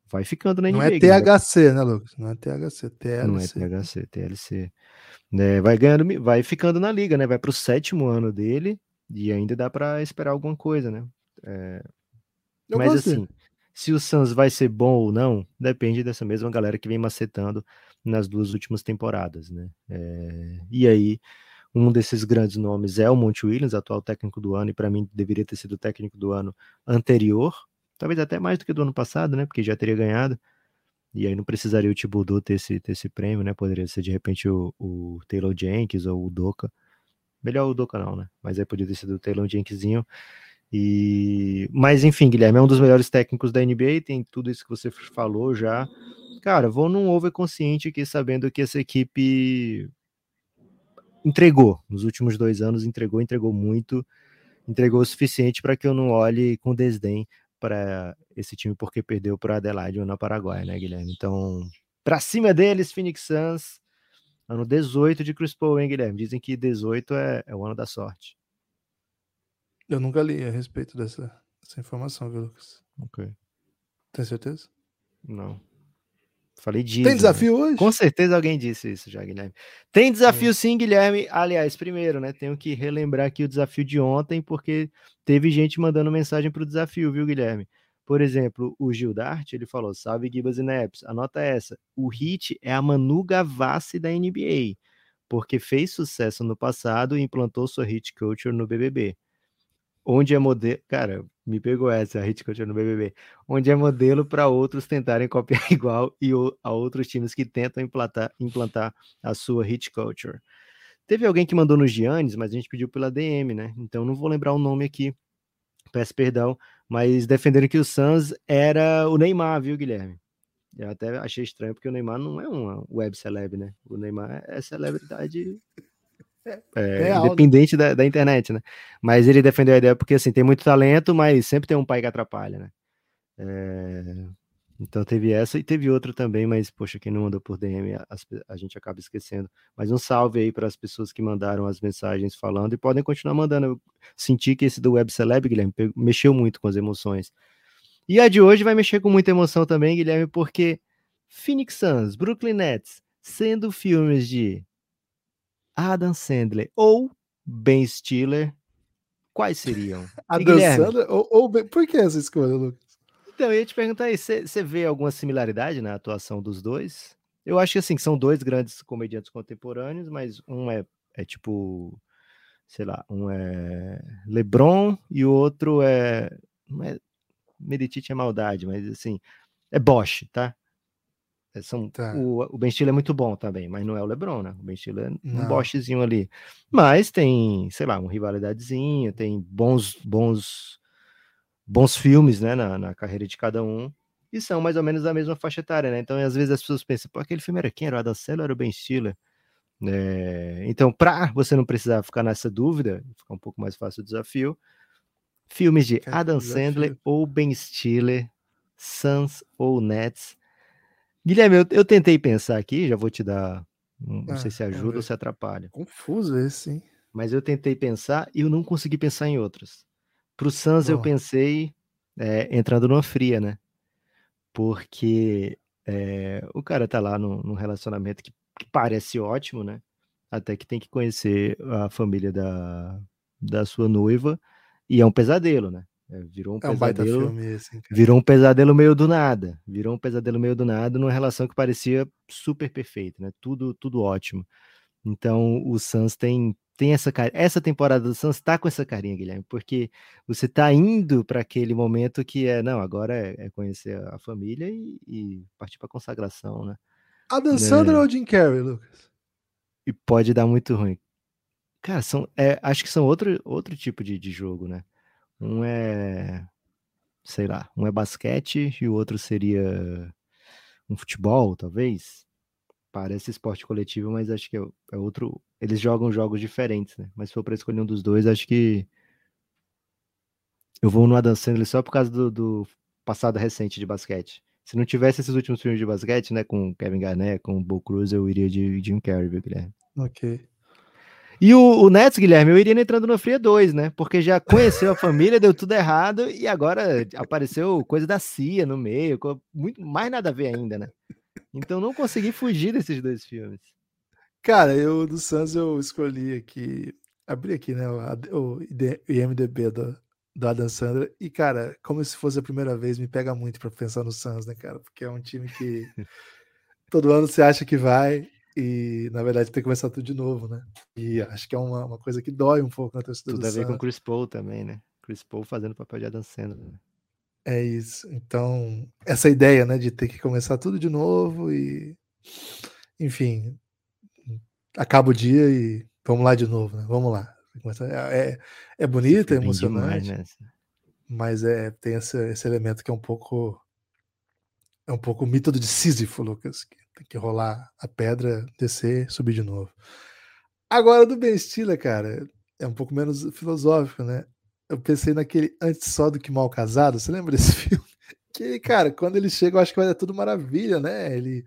[0.09, 0.77] vai ficando na NBA.
[0.77, 2.15] Não é THC, né, Lucas?
[2.17, 3.27] Não é THC, TLC.
[3.27, 3.47] Não é
[3.81, 4.71] THC, TLC.
[5.33, 7.27] É, vai ganhando, vai ficando na liga, né?
[7.27, 8.79] Vai para o sétimo ano dele
[9.09, 11.05] e ainda dá para esperar alguma coisa, né?
[11.43, 11.83] É,
[12.69, 13.27] mas assim,
[13.75, 17.63] se o Suns vai ser bom ou não, depende dessa mesma galera que vem macetando
[18.05, 19.69] nas duas últimas temporadas, né?
[19.89, 21.19] É, e aí,
[21.75, 25.09] um desses grandes nomes é o Monte Williams, atual técnico do ano, e para mim
[25.13, 26.55] deveria ter sido o técnico do ano
[26.87, 27.53] anterior,
[27.97, 29.45] talvez até mais do que do ano passado, né?
[29.45, 30.39] Porque já teria ganhado.
[31.13, 33.53] E aí não precisaria o Thibodeau ter esse, ter esse prêmio, né?
[33.53, 36.71] Poderia ser de repente o, o Taylor Jenkins ou o Doca.
[37.43, 38.29] Melhor o Doca não, né?
[38.43, 40.05] Mas aí poderia ter sido o Taylor Jenkinsinho.
[40.71, 44.69] E mas enfim, Guilherme é um dos melhores técnicos da NBA, tem tudo isso que
[44.69, 45.87] você falou já.
[46.41, 49.89] Cara, vou num over consciente aqui, sabendo que essa equipe
[51.25, 54.05] entregou nos últimos dois anos, entregou, entregou muito,
[54.67, 57.27] entregou o suficiente para que eu não olhe com desdém
[57.59, 61.11] para esse time porque perdeu para Adelaide ou na Paraguai, né, Guilherme?
[61.15, 61.61] Então,
[62.03, 63.79] para cima deles, Phoenix Suns,
[64.47, 66.19] ano 18 de Chris Paul, hein, Guilherme?
[66.19, 68.37] Dizem que 18 é, é o ano da sorte.
[69.87, 71.31] Eu nunca li a respeito dessa,
[71.61, 72.81] dessa informação, viu, Lucas?
[73.01, 73.29] Ok.
[74.11, 74.67] Tem certeza?
[75.23, 75.59] Não.
[76.57, 77.03] Falei disso.
[77.03, 77.77] Tem desafio hoje?
[77.77, 79.53] Com certeza alguém disse isso já, Guilherme.
[79.91, 81.27] Tem desafio sim, Guilherme.
[81.29, 82.31] Aliás, primeiro, né?
[82.31, 84.89] Tenho que relembrar aqui o desafio de ontem, porque
[85.25, 87.67] teve gente mandando mensagem para o desafio, viu, Guilherme?
[88.05, 91.77] Por exemplo, o Gildart, ele falou: Salve Gibas e Neps, anota essa.
[91.95, 94.77] O Hit é a Manu Gavassi da NBA,
[95.27, 99.17] porque fez sucesso no passado e implantou sua Hit Culture no BBB.
[100.05, 100.79] Onde é modelo.
[100.87, 103.13] Cara, me pegou essa, a Hit Culture no BBB.
[103.47, 106.31] Onde é modelo para outros tentarem copiar igual e
[106.63, 108.93] a outros times que tentam implantar, implantar
[109.23, 110.39] a sua Hit Culture.
[111.07, 113.73] Teve alguém que mandou nos Giannis, mas a gente pediu pela DM, né?
[113.77, 115.15] Então não vou lembrar o nome aqui.
[115.91, 116.57] Peço perdão,
[116.89, 120.19] mas defendendo que o Suns era o Neymar, viu, Guilherme?
[120.77, 123.73] Eu até achei estranho, porque o Neymar não é uma web celeb, né?
[123.85, 125.57] O Neymar é celebridade
[126.45, 127.17] é, é né?
[127.17, 128.61] independente da, da, internet, né?
[129.01, 132.01] Mas ele defendeu a ideia porque, assim, tem muito talento, mas sempre tem um pai
[132.01, 132.71] que atrapalha, né?
[133.37, 134.25] É...
[134.79, 138.05] Então teve essa e teve outra também, mas, poxa, quem não mandou por DM, a,
[138.47, 139.49] a gente acaba esquecendo.
[139.75, 143.33] Mas um salve aí para as pessoas que mandaram as mensagens falando e podem continuar
[143.33, 143.67] mandando.
[143.67, 143.81] Eu
[144.17, 147.31] senti que esse do Web Celeb, Guilherme, mexeu muito com as emoções.
[148.07, 150.79] E a de hoje vai mexer com muita emoção também, Guilherme, porque
[151.29, 154.63] Phoenix Suns, Brooklyn Nets, sendo filmes de
[155.75, 157.11] Adam Sandler ou
[157.45, 158.53] Ben Stiller,
[159.33, 160.07] quais seriam?
[160.27, 161.67] Adam Sandler ou, ou ben...
[161.67, 162.85] por que essa escolha, Lucas?
[163.27, 167.17] Então, eu ia te perguntar aí, você vê alguma similaridade na atuação dos dois?
[167.45, 172.01] Eu acho que assim, são dois grandes comediantes contemporâneos, mas um é, é tipo,
[172.65, 176.29] sei lá, um é LeBron e o outro é,
[176.67, 176.97] não é
[177.59, 179.19] Meritite é maldade, mas assim,
[179.71, 180.55] é Bosch, tá?
[181.55, 182.13] É, são, tá.
[182.13, 184.53] o, o Ben Stiller é muito bom também, mas não é o LeBron, né?
[184.59, 186.29] O Ben Stiller é um Boschzinho ali.
[186.69, 190.79] Mas tem, sei lá, uma rivalidadezinha, tem bons bons
[191.65, 193.91] bons filmes, né, na, na carreira de cada um.
[194.31, 195.97] E são mais ou menos da mesma faixa etária, né?
[195.99, 197.87] Então, às vezes as pessoas pensam, pô, aquele filme era quem?
[197.87, 199.15] Era o Adam Sandler era o Ben Stiller?
[199.81, 204.05] É, então, para você não precisar ficar nessa dúvida, ficar um pouco mais fácil o
[204.05, 204.57] desafio,
[205.49, 208.29] filmes de Adam Sandler ou Ben Stiller,
[208.75, 210.37] Suns ou Nets,
[211.25, 213.65] Guilherme, eu, eu, tentei pensar aqui, já vou te dar.
[213.99, 215.69] Não ah, sei se ajuda ou se atrapalha.
[215.71, 216.83] Confuso esse, hein?
[217.11, 219.85] Mas eu tentei pensar e eu não consegui pensar em outros.
[220.37, 220.91] Pro Suns oh.
[220.91, 221.73] eu pensei
[222.17, 223.57] é, entrando numa fria, né?
[224.53, 225.57] Porque
[225.87, 229.81] é, o cara tá lá num, num relacionamento que, que, parece ótimo, né?
[230.29, 232.99] Até que tem que conhecer a família da,
[233.41, 234.39] da sua noiva
[234.89, 235.85] e é um pesadelo, né?
[236.09, 237.27] É, virou um é um pesadelo.
[237.27, 239.59] Filme esse, virou um pesadelo meio do nada.
[239.67, 243.31] Virou um pesadelo meio do nada numa relação que parecia super perfeita, né?
[243.41, 244.45] Tudo, tudo ótimo.
[245.03, 247.31] Então o Suns tem tem essa cara.
[247.33, 249.89] Essa temporada do Suns tá com essa carinha, Guilherme, porque
[250.27, 254.69] você tá indo para aquele momento que é, não, agora é, é conhecer a família
[254.69, 256.75] e, e partir para consagração, né?
[257.31, 257.59] Adam né?
[257.59, 259.09] Sandler ou Jim Carrey, Lucas?
[259.87, 260.99] E pode dar muito ruim.
[261.81, 264.83] Cara, são, é, acho que são outro, outro tipo de, de jogo, né?
[265.39, 266.47] Um é,
[267.23, 270.13] sei lá, um é basquete e o outro seria
[270.89, 272.25] um futebol, talvez.
[272.91, 274.61] Parece esporte coletivo, mas acho que é,
[274.93, 275.41] é outro.
[275.59, 277.09] Eles jogam jogos diferentes, né?
[277.15, 278.87] Mas se for para escolher um dos dois, acho que
[280.81, 282.67] eu vou no Adam Sandler só por causa do, do
[283.03, 284.43] passado recente de basquete.
[284.63, 288.11] Se não tivesse esses últimos filmes de basquete, né, com Kevin Garnett, com Bo Cruz,
[288.11, 289.73] eu iria de Jim Carrey, viu, Guilherme?
[289.97, 290.47] Ok.
[291.39, 293.89] E o, o Nets, Guilherme, eu iria entrando no Fria 2, né?
[293.91, 298.77] Porque já conheceu a família, deu tudo errado e agora apareceu coisa da CIA no
[298.77, 299.19] meio,
[299.53, 300.89] muito mais nada a ver ainda, né?
[301.53, 303.59] Então não consegui fugir desses dois filmes.
[304.41, 306.93] Cara, eu do Suns eu escolhi aqui,
[307.27, 308.61] abri aqui, né, o, o
[309.09, 309.97] IMDB do,
[310.35, 313.71] do Adam Sandler e, cara, como se fosse a primeira vez, me pega muito para
[313.71, 314.79] pensar no Suns, né, cara?
[314.79, 315.87] Porque é um time que
[316.91, 320.63] todo ano você acha que vai e, na verdade, que começar tudo de novo, né?
[320.95, 323.47] E acho que é uma, uma coisa que dói um pouco na torcida tudo do
[323.47, 324.81] Tudo a ver com Chris Paul também, né?
[325.01, 326.57] Chris Paul fazendo papel de Adam Sandler.
[326.57, 326.79] Né?
[327.43, 328.07] É isso.
[328.11, 331.97] Então, essa ideia, né, de ter que começar tudo de novo e,
[332.99, 333.59] enfim,
[334.77, 336.85] acaba o dia e vamos lá de novo, né?
[336.87, 337.35] Vamos lá.
[337.81, 338.37] É, é,
[338.79, 340.49] é bonito, é emocionante, demais, né?
[341.07, 343.61] mas é, tem esse, esse elemento que é um pouco
[344.87, 346.63] é um pouco o mito de Sísifo, Lucas.
[346.63, 349.71] Que tem que rolar a pedra, descer, subir de novo.
[350.69, 352.27] Agora, do Ben Stiller, cara,
[352.59, 354.25] é um pouco menos filosófico, né?
[354.69, 356.99] Eu pensei naquele Antes Só do Que Mal Casado.
[356.99, 357.85] Você lembra desse filme?
[358.33, 361.15] Que, cara, quando ele chega, eu acho que vai dar tudo maravilha, né?
[361.15, 361.45] Ele,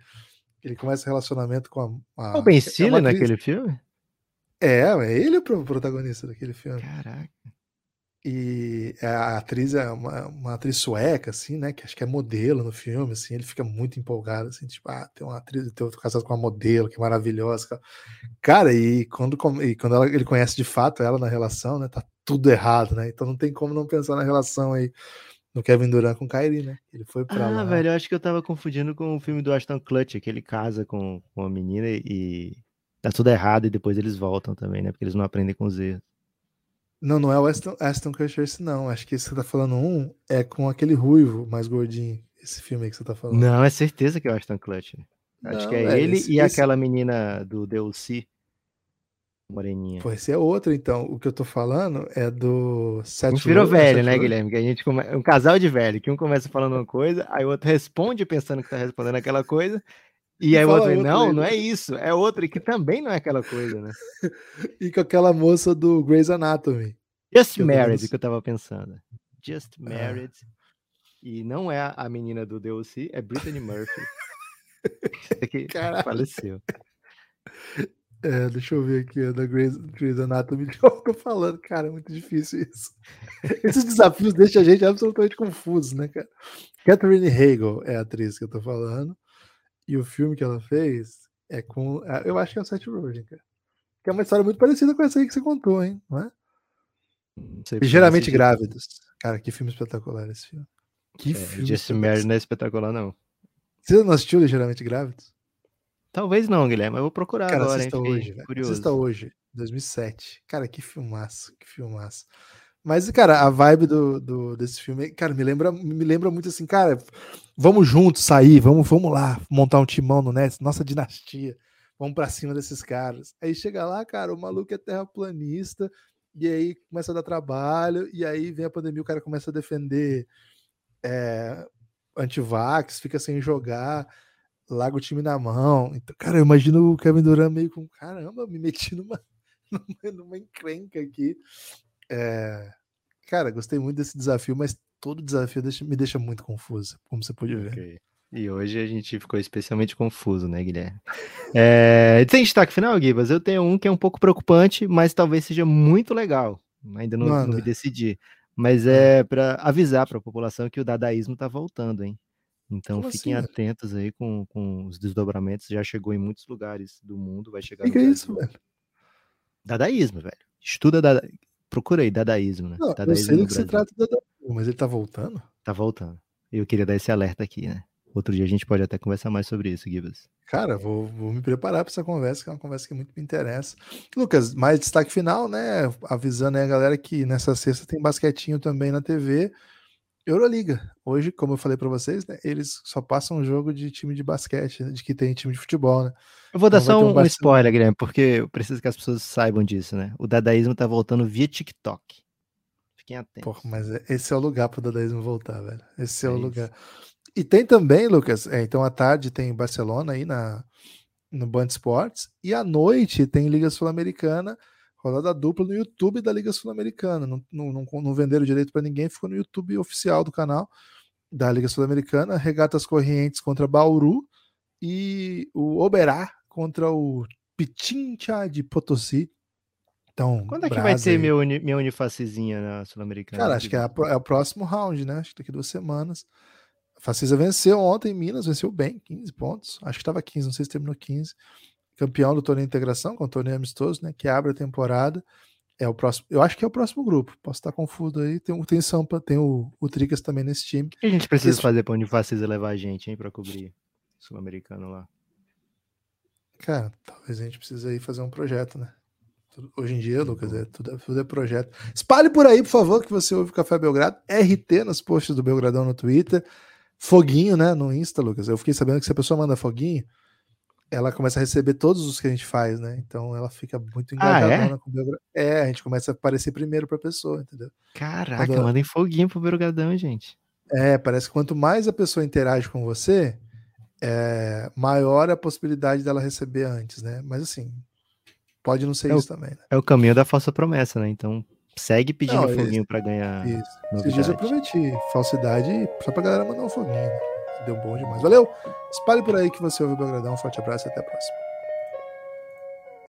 [0.63, 2.33] ele começa o relacionamento com a.
[2.33, 3.79] a o Ben é Stiller é naquele filme?
[4.61, 6.81] É, é ele o protagonista daquele filme.
[6.81, 7.29] Caraca.
[8.31, 11.73] E a atriz é uma, uma, atriz sueca, assim, né?
[11.73, 13.35] Que acho que é modelo no filme, assim.
[13.35, 16.39] Ele fica muito empolgado, assim, tipo, ah, tem uma atriz, tem outro casado com uma
[16.39, 17.81] modelo, que é maravilhosa.
[18.43, 21.89] Cara, e quando, e quando ela, ele conhece de fato ela na relação, né?
[21.89, 23.09] Tá tudo errado, né?
[23.09, 24.93] Então não tem como não pensar na relação aí
[25.55, 26.79] no Kevin Durant com Kyrie, né?
[26.93, 27.65] Ele foi pra ah, lá.
[27.65, 30.43] velho, eu acho que eu tava confundindo com o filme do Ashton Kutcher, que ele
[30.43, 32.59] casa com, com a menina e
[33.01, 34.93] tá tudo errado e depois eles voltam também, né?
[34.93, 36.03] Porque eles não aprendem com os erros.
[37.01, 38.89] Não, não é o Aston, Aston Kutcher esse não.
[38.89, 42.23] Acho que esse que você tá falando um é com aquele ruivo mais gordinho.
[42.43, 43.39] Esse filme aí que você tá falando.
[43.39, 45.01] Não, é certeza que é o Aston Kutcher.
[45.45, 46.55] Acho não, que é, é ele esse, e esse...
[46.55, 48.27] aquela menina do DLC.
[49.51, 50.03] Moreninha.
[50.03, 51.05] Pô, esse é outro, então.
[51.05, 54.51] O que eu tô falando é do Seth Um virou velho, né, Guilherme?
[54.51, 55.03] Que a gente come...
[55.17, 58.63] Um casal de velho, que um começa falando uma coisa, aí o outro responde pensando
[58.63, 59.83] que tá respondendo aquela coisa,
[60.41, 61.33] e, e aí o outro, outro não, aí.
[61.33, 63.91] não é isso, é outro, e que também não é aquela coisa, né?
[64.81, 66.97] e com aquela moça do Grey's Anatomy.
[67.35, 69.01] Just que Married, eu que eu tava pensando.
[69.45, 69.89] Just ah.
[69.89, 70.33] Married.
[71.23, 74.03] E não é a menina do DLC, é Brittany Murphy.
[75.51, 75.67] que
[76.05, 76.63] faleceu.
[78.23, 81.91] É, deixa eu ver aqui, da Grey's, Grey's Anatomy, de eu tô falando, cara, é
[81.91, 82.93] muito difícil isso.
[83.63, 86.29] Esses desafios deixam a gente absolutamente confuso, né, cara?
[86.85, 89.17] Catherine Hagel é a atriz que eu tô falando,
[89.89, 92.87] e o filme que ela fez é com, é, eu acho que é o Seth
[92.87, 93.43] Rogen, cara.
[94.05, 96.31] Que é uma história muito parecida com essa aí que você contou, hein, não é?
[97.81, 98.87] Ligeiramente grávidos.
[99.21, 100.67] Cara, que filme espetacular esse filme.
[101.17, 101.67] Que é, filme.
[101.67, 103.15] Just Married não é espetacular, não.
[103.81, 105.33] Você não assistiu Ligeiramente Grávidos?
[106.13, 106.99] Talvez não, Guilherme.
[106.99, 107.79] Eu vou procurar Cara, agora.
[107.79, 108.03] Assista hein?
[108.03, 108.47] hoje, velho.
[108.47, 108.73] Curioso.
[108.73, 110.43] Assista hoje, 2007.
[110.47, 112.27] Cara, que filmaço, que filmaço.
[112.85, 116.65] Mas, cara, a vibe do, do, desse filme, cara, me lembra, me lembra muito assim,
[116.67, 116.99] cara,
[117.57, 121.57] vamos juntos sair, vamos, vamos lá, montar um timão no Nets, nossa dinastia,
[121.99, 123.35] vamos pra cima desses caras.
[123.43, 125.91] Aí chega lá, cara, o maluco é terraplanista,
[126.35, 129.55] e aí começa a dar trabalho, e aí vem a pandemia, o cara começa a
[129.55, 130.27] defender
[131.05, 131.67] é,
[132.17, 134.07] antivax, fica sem jogar
[134.71, 135.93] larga o time na mão.
[135.95, 139.21] Então, cara, eu imagino o Kevin Durant meio com caramba, me meti numa,
[139.73, 141.37] numa, numa encrenca aqui.
[142.11, 142.71] É,
[143.27, 147.33] cara, gostei muito desse desafio, mas todo desafio deixa, me deixa muito confuso, como você
[147.33, 147.73] pode ver.
[147.73, 147.99] Okay.
[148.31, 151.01] E hoje a gente ficou especialmente confuso, né, Guilherme?
[151.55, 153.31] É, tem destaque final, Gibas?
[153.31, 156.61] Eu tenho um que é um pouco preocupante, mas talvez seja muito legal.
[156.97, 158.19] Ainda não, não me decidi.
[158.55, 158.93] Mas ah.
[158.93, 162.19] é para avisar para a população que o dadaísmo está voltando, hein?
[162.71, 165.67] Então Como fiquem assim, atentos aí com, com os desdobramentos.
[165.69, 167.85] Já chegou em muitos lugares do mundo, vai chegar.
[167.85, 168.51] O que, que é isso, velho?
[169.65, 170.37] Dadaísmo, velho.
[170.61, 171.27] Estuda dada...
[171.71, 172.77] Procura aí, dadaísmo, né?
[172.79, 175.43] Não, dadaísmo eu sei que se trata de dadaísmo, mas ele tá voltando?
[175.63, 176.19] Tá voltando.
[176.51, 177.85] Eu queria dar esse alerta aqui, né?
[178.15, 180.29] Outro dia a gente pode até conversar mais sobre isso, Gibas.
[180.47, 183.23] Cara, vou, vou me preparar para essa conversa, que é uma conversa que muito me
[183.23, 183.77] interessa.
[184.17, 185.83] Lucas, mais destaque final, né?
[186.05, 189.53] Avisando aí a galera que nessa sexta tem basquetinho também na TV.
[190.29, 190.81] Euroliga.
[191.05, 194.23] Hoje, como eu falei para vocês, né, eles só passam um jogo de time de
[194.23, 196.13] basquete, né, de que tem time de futebol, né?
[196.53, 199.23] Eu vou dar então, só um, um spoiler, Guilherme, porque eu preciso que as pessoas
[199.23, 200.15] saibam disso, né?
[200.19, 202.03] O dadaísmo tá voltando via TikTok.
[202.99, 203.43] Fiquem atentos.
[203.43, 205.81] Porra, mas é, esse é o lugar pro dadaísmo voltar, velho.
[205.99, 206.43] Esse é, é o isso.
[206.43, 206.71] lugar.
[207.35, 210.63] E tem também, Lucas, é, então à tarde tem Barcelona aí na,
[211.33, 214.59] no Band Sports, e à noite tem Liga Sul-Americana
[214.99, 217.27] rodada dupla no YouTube da Liga Sul-Americana.
[217.27, 220.69] Não, não, não, venderam direito para ninguém, ficou no YouTube oficial do canal
[221.31, 222.37] da Liga Sul-Americana.
[222.37, 224.27] Regatas Correntes contra Bauru
[224.83, 227.25] e o Oberá contra o
[227.57, 229.31] Pichincha de Potosí.
[230.13, 233.41] Então, Quando é que vai ter meu, minha unifacezinha na Sul-Americana?
[233.41, 235.19] Cara, acho que é, a, é, o próximo round, né?
[235.21, 236.27] Acho que daqui duas semanas.
[236.97, 239.79] A Facisa venceu ontem em Minas, venceu bem, 15 pontos.
[239.83, 241.35] Acho que estava 15, não sei se terminou 15
[241.99, 244.15] campeão do torneio de integração, com o torneio amistoso, né?
[244.17, 245.23] Que abre a temporada.
[245.79, 246.27] É o próximo.
[246.31, 247.37] Eu acho que é o próximo grupo.
[247.43, 248.39] Posso estar confuso aí.
[248.39, 250.89] Tem, tem Sampa, tem o, o Tricas também nesse time.
[250.89, 251.61] O que a gente precisa Esse...
[251.61, 253.75] fazer para onde Facisa levar a gente, hein, para cobrir
[254.19, 255.09] sul-americano lá?
[256.59, 258.93] Cara, talvez a gente precise aí fazer um projeto, né?
[259.77, 261.77] Hoje em dia, Lucas, é, tudo, é, tudo é projeto.
[261.93, 264.17] Espalhe por aí, por favor, que você ouve o Café Belgrado.
[264.29, 266.45] RT nos posts do Belgradão no Twitter.
[266.97, 267.75] Foguinho, né?
[267.75, 268.49] No Insta, Lucas.
[268.49, 270.05] Eu fiquei sabendo que se a pessoa manda foguinho,
[270.91, 272.97] ela começa a receber todos os que a gente faz, né?
[273.07, 274.69] Então ela fica muito engajada ah, é?
[274.69, 275.21] com o Belgradão.
[275.35, 277.71] É, a gente começa a aparecer primeiro pra pessoa, entendeu?
[277.95, 278.63] Caraca, Quando...
[278.63, 280.37] mandem foguinho pro Belgradão, gente.
[280.71, 283.39] É, parece que quanto mais a pessoa interage com você,
[284.03, 287.21] é, maior a possibilidade dela receber antes, né?
[287.25, 287.73] Mas assim,
[288.63, 289.59] pode não ser é isso o, também, né?
[289.71, 291.09] É o caminho da falsa promessa, né?
[291.09, 291.45] Então
[291.77, 293.47] segue pedindo não, foguinho para ganhar.
[293.47, 293.71] Isso.
[293.95, 295.71] Esses dias eu prometi falsidade
[296.03, 296.95] só pra galera mandar um foguinho.
[296.95, 297.38] Né?
[297.67, 298.23] Deu bom demais.
[298.23, 298.49] Valeu!
[298.91, 300.35] Espalhe por aí que você ouve o Belgradão.
[300.35, 301.48] Um forte abraço e até a próxima.